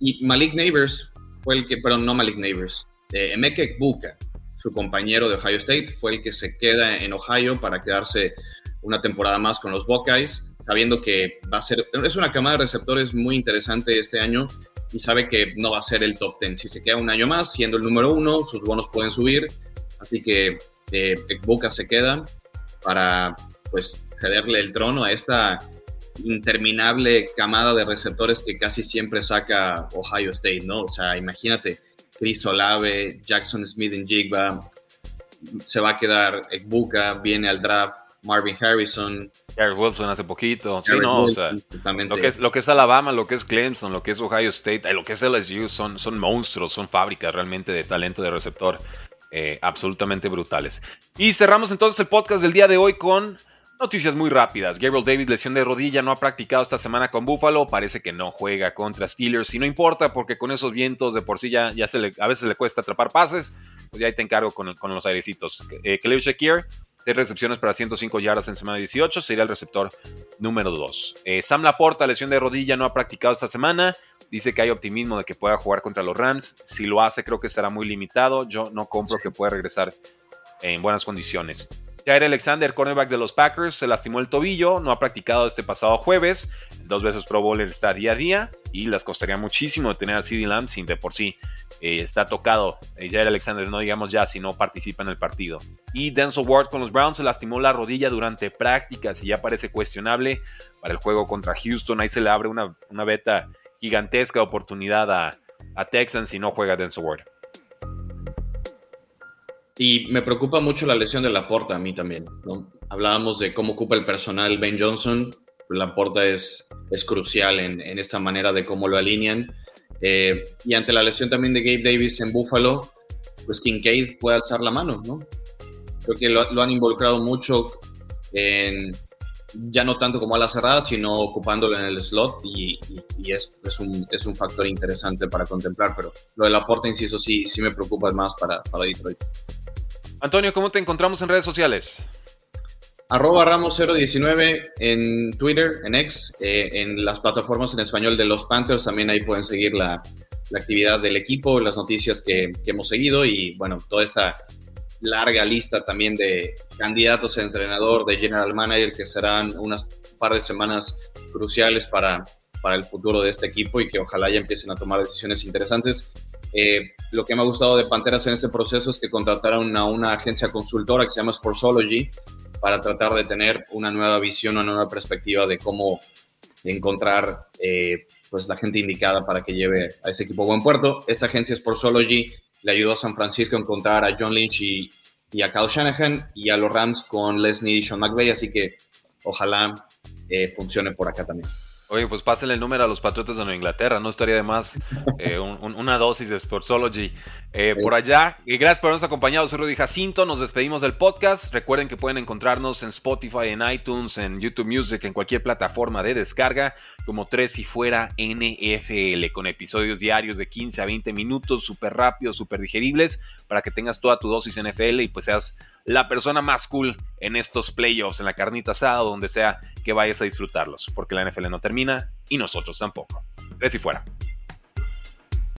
Y 0.00 0.24
Malik 0.24 0.54
Neighbors 0.54 1.12
fue 1.42 1.58
el 1.58 1.66
que, 1.66 1.78
perdón, 1.78 2.04
no 2.04 2.14
Malik 2.14 2.36
Neighbors, 2.36 2.86
eh, 3.12 3.30
Emeke 3.32 3.76
Buka, 3.78 4.16
su 4.56 4.72
compañero 4.72 5.28
de 5.28 5.36
Ohio 5.36 5.58
State, 5.58 5.88
fue 5.88 6.16
el 6.16 6.22
que 6.22 6.32
se 6.32 6.56
queda 6.58 6.96
en 6.96 7.12
Ohio 7.12 7.54
para 7.54 7.82
quedarse 7.82 8.34
una 8.82 9.00
temporada 9.00 9.38
más 9.38 9.58
con 9.60 9.72
los 9.72 9.86
Buckeyes, 9.86 10.54
sabiendo 10.64 11.00
que 11.00 11.40
va 11.52 11.58
a 11.58 11.62
ser, 11.62 11.86
es 11.92 12.16
una 12.16 12.32
camada 12.32 12.56
de 12.56 12.62
receptores 12.64 13.14
muy 13.14 13.36
interesante 13.36 13.98
este 13.98 14.20
año 14.20 14.46
y 14.92 14.98
sabe 14.98 15.28
que 15.28 15.54
no 15.56 15.72
va 15.72 15.80
a 15.80 15.82
ser 15.82 16.02
el 16.02 16.18
top 16.18 16.36
10. 16.40 16.60
Si 16.60 16.68
se 16.68 16.82
queda 16.82 16.96
un 16.96 17.10
año 17.10 17.26
más 17.26 17.52
siendo 17.52 17.76
el 17.76 17.82
número 17.82 18.12
uno, 18.12 18.38
sus 18.46 18.60
bonos 18.62 18.88
pueden 18.92 19.10
subir, 19.12 19.46
así 20.00 20.22
que 20.22 20.58
eh, 20.92 21.14
se 21.70 21.88
queda 21.88 22.24
para 22.82 23.36
pues 23.70 24.04
cederle 24.20 24.60
el 24.60 24.72
trono 24.72 25.04
a 25.04 25.12
esta 25.12 25.58
interminable 26.24 27.26
camada 27.36 27.74
de 27.74 27.84
receptores 27.84 28.42
que 28.44 28.58
casi 28.58 28.82
siempre 28.82 29.22
saca 29.22 29.88
Ohio 29.94 30.30
State, 30.30 30.64
¿no? 30.64 30.82
O 30.82 30.88
sea, 30.88 31.16
imagínate, 31.16 31.78
Chris 32.18 32.44
Olave, 32.46 33.20
Jackson 33.24 33.66
Smith 33.66 33.94
en 33.94 34.06
Jigba, 34.06 34.70
se 35.66 35.80
va 35.80 35.90
a 35.90 35.98
quedar 35.98 36.42
Ekbuka, 36.50 37.14
viene 37.22 37.48
al 37.48 37.62
draft, 37.62 37.94
Marvin 38.22 38.56
Harrison. 38.60 39.30
Garrett 39.56 39.78
Wilson 39.78 40.08
hace 40.08 40.24
poquito. 40.24 40.82
sí, 40.82 40.98
no, 41.00 41.24
o 41.24 41.28
sea, 41.28 41.52
lo 41.52 42.16
que, 42.16 42.26
es, 42.26 42.38
lo 42.38 42.52
que 42.52 42.58
es 42.58 42.68
Alabama, 42.68 43.12
lo 43.12 43.26
que 43.26 43.34
es 43.34 43.44
Clemson, 43.44 43.92
lo 43.92 44.02
que 44.02 44.10
es 44.12 44.20
Ohio 44.20 44.50
State, 44.50 44.88
eh, 44.88 44.92
lo 44.92 45.02
que 45.02 45.14
es 45.14 45.22
LSU, 45.22 45.68
son, 45.68 45.98
son 45.98 46.18
monstruos, 46.18 46.72
son 46.72 46.88
fábricas 46.88 47.34
realmente 47.34 47.72
de 47.72 47.84
talento 47.84 48.22
de 48.22 48.30
receptor. 48.30 48.78
Eh, 49.32 49.60
absolutamente 49.62 50.28
brutales. 50.28 50.82
Y 51.16 51.32
cerramos 51.34 51.70
entonces 51.70 52.00
el 52.00 52.08
podcast 52.08 52.42
del 52.42 52.52
día 52.52 52.66
de 52.66 52.76
hoy 52.76 52.98
con 52.98 53.36
noticias 53.80 54.16
muy 54.16 54.28
rápidas. 54.28 54.78
Gabriel 54.80 55.04
Davis, 55.04 55.28
lesión 55.28 55.54
de 55.54 55.62
rodilla, 55.62 56.02
no 56.02 56.10
ha 56.10 56.16
practicado 56.16 56.62
esta 56.62 56.78
semana 56.78 57.12
con 57.12 57.24
Buffalo. 57.24 57.66
Parece 57.68 58.00
que 58.00 58.12
no 58.12 58.32
juega 58.32 58.74
contra 58.74 59.06
Steelers. 59.06 59.54
Y 59.54 59.60
no 59.60 59.66
importa, 59.66 60.12
porque 60.12 60.36
con 60.36 60.50
esos 60.50 60.72
vientos 60.72 61.14
de 61.14 61.22
por 61.22 61.38
sí 61.38 61.48
ya, 61.48 61.70
ya 61.70 61.86
se 61.86 62.00
le, 62.00 62.12
a 62.18 62.26
veces 62.26 62.48
le 62.48 62.56
cuesta 62.56 62.80
atrapar 62.80 63.10
pases. 63.10 63.54
Pues 63.90 64.00
ya 64.00 64.08
ahí 64.08 64.14
te 64.14 64.22
encargo 64.22 64.50
con, 64.50 64.74
con 64.74 64.92
los 64.92 65.06
airecitos. 65.06 65.66
Eh, 65.84 66.00
Shakir, 66.02 66.66
6 67.10 67.16
recepciones 67.16 67.58
para 67.58 67.74
105 67.74 68.20
yardas 68.20 68.46
en 68.46 68.54
semana 68.54 68.78
18, 68.78 69.20
sería 69.20 69.42
el 69.42 69.48
receptor 69.48 69.90
número 70.38 70.70
2. 70.70 71.14
Eh, 71.24 71.42
Sam 71.42 71.62
Laporta, 71.62 72.06
lesión 72.06 72.30
de 72.30 72.38
rodilla, 72.38 72.76
no 72.76 72.84
ha 72.84 72.94
practicado 72.94 73.34
esta 73.34 73.48
semana. 73.48 73.94
Dice 74.30 74.54
que 74.54 74.62
hay 74.62 74.70
optimismo 74.70 75.18
de 75.18 75.24
que 75.24 75.34
pueda 75.34 75.56
jugar 75.56 75.82
contra 75.82 76.04
los 76.04 76.16
Rams. 76.16 76.62
Si 76.64 76.86
lo 76.86 77.02
hace, 77.02 77.24
creo 77.24 77.40
que 77.40 77.48
estará 77.48 77.68
muy 77.68 77.86
limitado. 77.86 78.48
Yo 78.48 78.70
no 78.72 78.86
compro 78.86 79.18
que 79.18 79.32
pueda 79.32 79.50
regresar 79.50 79.92
en 80.62 80.82
buenas 80.82 81.04
condiciones. 81.04 81.68
Jair 82.10 82.24
Alexander, 82.24 82.74
cornerback 82.74 83.08
de 83.08 83.16
los 83.16 83.32
Packers, 83.32 83.76
se 83.76 83.86
lastimó 83.86 84.18
el 84.18 84.28
tobillo, 84.28 84.80
no 84.80 84.90
ha 84.90 84.98
practicado 84.98 85.46
este 85.46 85.62
pasado 85.62 85.96
jueves, 85.96 86.50
dos 86.82 87.04
veces 87.04 87.24
Pro 87.24 87.40
Bowler 87.40 87.68
está 87.68 87.94
día 87.94 88.10
a 88.10 88.14
día 88.16 88.50
y 88.72 88.88
les 88.88 89.04
costaría 89.04 89.36
muchísimo 89.36 89.94
tener 89.94 90.16
a 90.16 90.22
CD 90.24 90.44
Lamb 90.44 90.68
sin 90.68 90.86
de 90.86 90.96
por 90.96 91.12
sí 91.12 91.36
eh, 91.80 92.00
está 92.00 92.24
tocado. 92.24 92.78
Eh, 92.96 93.08
Jair 93.08 93.28
Alexander, 93.28 93.68
no 93.68 93.78
digamos 93.78 94.10
ya 94.10 94.26
si 94.26 94.40
no 94.40 94.56
participa 94.56 95.04
en 95.04 95.10
el 95.10 95.18
partido. 95.18 95.58
Y 95.94 96.10
Denzel 96.10 96.48
Ward 96.48 96.66
con 96.66 96.80
los 96.80 96.90
Browns 96.90 97.18
se 97.18 97.22
lastimó 97.22 97.60
la 97.60 97.72
rodilla 97.72 98.10
durante 98.10 98.50
prácticas 98.50 99.22
y 99.22 99.28
ya 99.28 99.40
parece 99.40 99.70
cuestionable 99.70 100.40
para 100.80 100.94
el 100.94 100.98
juego 100.98 101.28
contra 101.28 101.54
Houston. 101.54 102.00
Ahí 102.00 102.08
se 102.08 102.20
le 102.20 102.30
abre 102.30 102.48
una, 102.48 102.74
una 102.88 103.04
beta 103.04 103.48
gigantesca 103.80 104.42
oportunidad 104.42 105.12
a, 105.12 105.38
a 105.76 105.84
Texans 105.84 106.30
si 106.30 106.40
no 106.40 106.50
juega 106.50 106.74
Denzel 106.74 107.04
Ward. 107.04 107.22
Y 109.82 110.08
me 110.10 110.20
preocupa 110.20 110.60
mucho 110.60 110.84
la 110.84 110.94
lesión 110.94 111.22
de 111.22 111.30
Laporta 111.30 111.76
a 111.76 111.78
mí 111.78 111.94
también. 111.94 112.26
Hablábamos 112.90 113.38
de 113.38 113.54
cómo 113.54 113.72
ocupa 113.72 113.96
el 113.96 114.04
personal 114.04 114.58
Ben 114.58 114.78
Johnson. 114.78 115.30
Laporta 115.70 116.22
es, 116.26 116.68
es 116.90 117.02
crucial 117.02 117.58
en, 117.58 117.80
en 117.80 117.98
esta 117.98 118.18
manera 118.18 118.52
de 118.52 118.62
cómo 118.62 118.88
lo 118.88 118.98
alinean. 118.98 119.50
Eh, 120.02 120.44
y 120.66 120.74
ante 120.74 120.92
la 120.92 121.02
lesión 121.02 121.30
también 121.30 121.54
de 121.54 121.62
Gabe 121.62 121.82
Davis 121.82 122.20
en 122.20 122.30
Buffalo, 122.30 122.92
pues 123.46 123.58
Kincaid 123.62 124.18
puede 124.20 124.36
alzar 124.36 124.60
la 124.60 124.70
mano, 124.70 125.00
¿no? 125.06 125.18
Creo 126.04 126.16
que 126.18 126.28
lo, 126.28 126.60
han 126.60 126.70
involucrado 126.70 127.18
mucho 127.20 127.68
ya 129.54 129.82
no 129.82 129.96
tanto 129.96 130.20
como 130.20 130.34
a 130.34 130.38
la 130.38 130.48
cerrada, 130.48 130.82
sino 130.82 131.14
ocupándolo 131.14 131.76
en 131.76 131.86
el 131.86 132.02
slot 132.02 132.40
y, 132.44 132.78
es, 133.26 133.50
un, 133.80 134.06
es, 134.10 134.26
un, 134.26 134.36
factor 134.36 134.66
interesante 134.66 135.26
para 135.26 135.46
contemplar, 135.46 135.94
pero 135.96 136.12
lo 136.36 136.44
del 136.44 136.54
aporte, 136.54 136.88
insisto, 136.88 137.18
sí, 137.18 137.46
sí 137.46 137.62
me 137.62 137.70
preocupa 137.70 138.12
más 138.12 138.34
para, 138.38 138.62
para 138.62 138.84
Detroit. 138.84 139.18
Antonio, 140.20 140.52
¿cómo 140.52 140.70
te 140.70 140.78
encontramos 140.78 141.22
en 141.22 141.28
redes 141.28 141.44
sociales? 141.44 142.06
Arroba 143.08 143.44
Ramos019 143.44 144.70
en 144.78 145.32
Twitter, 145.32 145.80
en 145.84 145.94
X, 145.94 146.32
eh, 146.38 146.68
en 146.72 147.04
las 147.04 147.20
plataformas 147.20 147.72
en 147.74 147.80
español 147.80 148.16
de 148.16 148.24
los 148.24 148.44
Panthers, 148.44 148.84
también 148.84 149.10
ahí 149.10 149.22
pueden 149.22 149.42
seguir 149.42 149.74
la, 149.74 150.00
la 150.50 150.58
actividad 150.58 151.00
del 151.00 151.16
equipo, 151.16 151.58
las 151.60 151.76
noticias 151.76 152.20
que, 152.22 152.52
hemos 152.66 152.88
seguido 152.88 153.24
y 153.24 153.56
bueno, 153.56 153.78
toda 153.88 154.04
esta 154.04 154.36
larga 155.00 155.44
lista 155.44 155.84
también 155.84 156.14
de 156.14 156.54
candidatos 156.76 157.38
a 157.38 157.42
entrenador, 157.42 158.04
de 158.04 158.18
general 158.18 158.52
manager, 158.54 158.92
que 158.92 159.06
serán 159.06 159.58
unas 159.58 159.86
par 160.18 160.34
de 160.34 160.40
semanas 160.40 160.98
cruciales 161.32 161.86
para, 161.86 162.24
para 162.60 162.76
el 162.76 162.84
futuro 162.84 163.22
de 163.22 163.30
este 163.30 163.46
equipo 163.46 163.80
y 163.80 163.88
que 163.88 163.98
ojalá 163.98 164.28
ya 164.28 164.38
empiecen 164.38 164.70
a 164.70 164.74
tomar 164.74 165.00
decisiones 165.00 165.44
interesantes. 165.44 166.10
Eh, 166.52 166.92
lo 167.12 167.24
que 167.24 167.34
me 167.34 167.42
ha 167.42 167.44
gustado 167.44 167.76
de 167.76 167.84
Panteras 167.84 168.26
en 168.26 168.34
este 168.34 168.48
proceso 168.48 168.90
es 168.90 169.00
que 169.00 169.10
contrataron 169.10 169.76
a 169.76 169.84
una 169.84 170.12
agencia 170.12 170.50
consultora 170.50 171.04
que 171.04 171.10
se 171.10 171.20
llama 171.20 171.32
Sportsology 171.32 172.10
para 172.60 172.80
tratar 172.80 173.12
de 173.14 173.24
tener 173.24 173.66
una 173.72 173.90
nueva 173.90 174.18
visión, 174.20 174.56
una 174.56 174.64
nueva 174.64 174.88
perspectiva 174.88 175.46
de 175.46 175.58
cómo 175.58 176.00
encontrar 176.64 177.48
eh, 177.58 178.06
pues 178.28 178.46
la 178.46 178.56
gente 178.56 178.78
indicada 178.78 179.24
para 179.24 179.42
que 179.42 179.54
lleve 179.54 179.88
a 180.04 180.10
ese 180.10 180.24
equipo 180.24 180.42
a 180.42 180.46
buen 180.46 180.60
puerto. 180.60 181.00
Esta 181.06 181.26
agencia 181.26 181.56
Sportsology 181.56 182.26
le 182.62 182.72
ayudó 182.72 182.92
a 182.92 182.96
San 182.96 183.14
Francisco 183.14 183.56
a 183.56 183.60
encontrar 183.60 184.04
a 184.04 184.16
John 184.18 184.34
Lynch 184.34 184.60
y, 184.60 184.90
a 185.42 185.52
Kyle 185.52 185.68
Shanahan 185.68 186.30
y 186.34 186.50
a 186.50 186.56
los 186.56 186.72
Rams 186.72 187.04
con 187.08 187.40
Leslie 187.40 187.78
y 187.78 187.82
Sean 187.82 188.00
McVay, 188.00 188.30
así 188.30 188.50
que 188.50 188.76
ojalá 189.24 189.74
eh, 190.28 190.48
funcione 190.48 190.92
por 190.92 191.08
acá 191.08 191.24
también. 191.24 191.48
Oye, 191.92 192.06
pues 192.06 192.22
pásenle 192.22 192.54
el 192.54 192.60
número 192.60 192.84
a 192.84 192.86
los 192.86 193.00
Patriotas 193.00 193.36
de 193.36 193.42
Nueva 193.42 193.56
Inglaterra, 193.56 193.98
no 193.98 194.10
estaría 194.10 194.36
de 194.36 194.44
más 194.44 194.78
eh, 195.18 195.40
una 195.40 195.98
dosis 195.98 196.28
de 196.28 196.38
Sportsology 196.38 197.12
eh, 197.52 197.74
por 197.82 197.94
allá. 197.94 198.38
Y 198.46 198.58
gracias 198.58 198.78
por 198.78 198.90
habernos 198.90 199.02
acompañado, 199.02 199.48
soy 199.48 199.58
Rudy 199.58 199.74
Jacinto, 199.74 200.24
nos 200.24 200.38
despedimos 200.38 200.82
del 200.82 200.94
podcast. 200.94 201.52
Recuerden 201.52 201.88
que 201.88 201.96
pueden 201.96 202.16
encontrarnos 202.16 202.84
en 202.84 202.90
Spotify, 202.90 203.48
en 203.48 203.68
iTunes, 203.68 204.18
en 204.18 204.40
YouTube 204.40 204.68
Music, 204.68 205.02
en 205.02 205.12
cualquier 205.12 205.42
plataforma 205.42 206.04
de 206.04 206.14
descarga, 206.14 206.76
como 207.06 207.26
tres 207.26 207.58
y 207.58 207.64
fuera 207.64 208.10
NFL, 208.16 209.32
con 209.32 209.48
episodios 209.48 209.98
diarios 209.98 210.36
de 210.36 210.48
15 210.48 210.82
a 210.82 210.84
20 210.84 211.12
minutos, 211.12 211.64
súper 211.64 211.94
rápidos, 211.94 212.36
súper 212.36 212.60
digeribles, 212.60 213.18
para 213.48 213.62
que 213.62 213.72
tengas 213.72 214.00
toda 214.00 214.16
tu 214.20 214.28
dosis 214.28 214.62
NFL 214.62 215.00
y 215.00 215.08
pues 215.08 215.24
seas 215.24 215.58
la 215.84 216.06
persona 216.06 216.40
más 216.40 216.68
cool 216.68 216.96
en 217.18 217.34
estos 217.34 217.72
playoffs, 217.72 218.20
en 218.20 218.26
la 218.26 218.34
carnita 218.34 218.70
asada 218.70 219.02
o 219.02 219.10
donde 219.10 219.26
sea 219.26 219.58
que 219.82 219.92
vayas 219.92 220.20
a 220.20 220.24
disfrutarlos, 220.24 220.86
porque 220.94 221.14
la 221.14 221.28
NFL 221.28 221.48
no 221.50 221.60
termina 221.60 222.12
y 222.28 222.38
nosotros 222.38 222.78
tampoco. 222.78 223.24
Tres 223.58 223.74
y 223.74 223.78
fuera. 223.78 224.04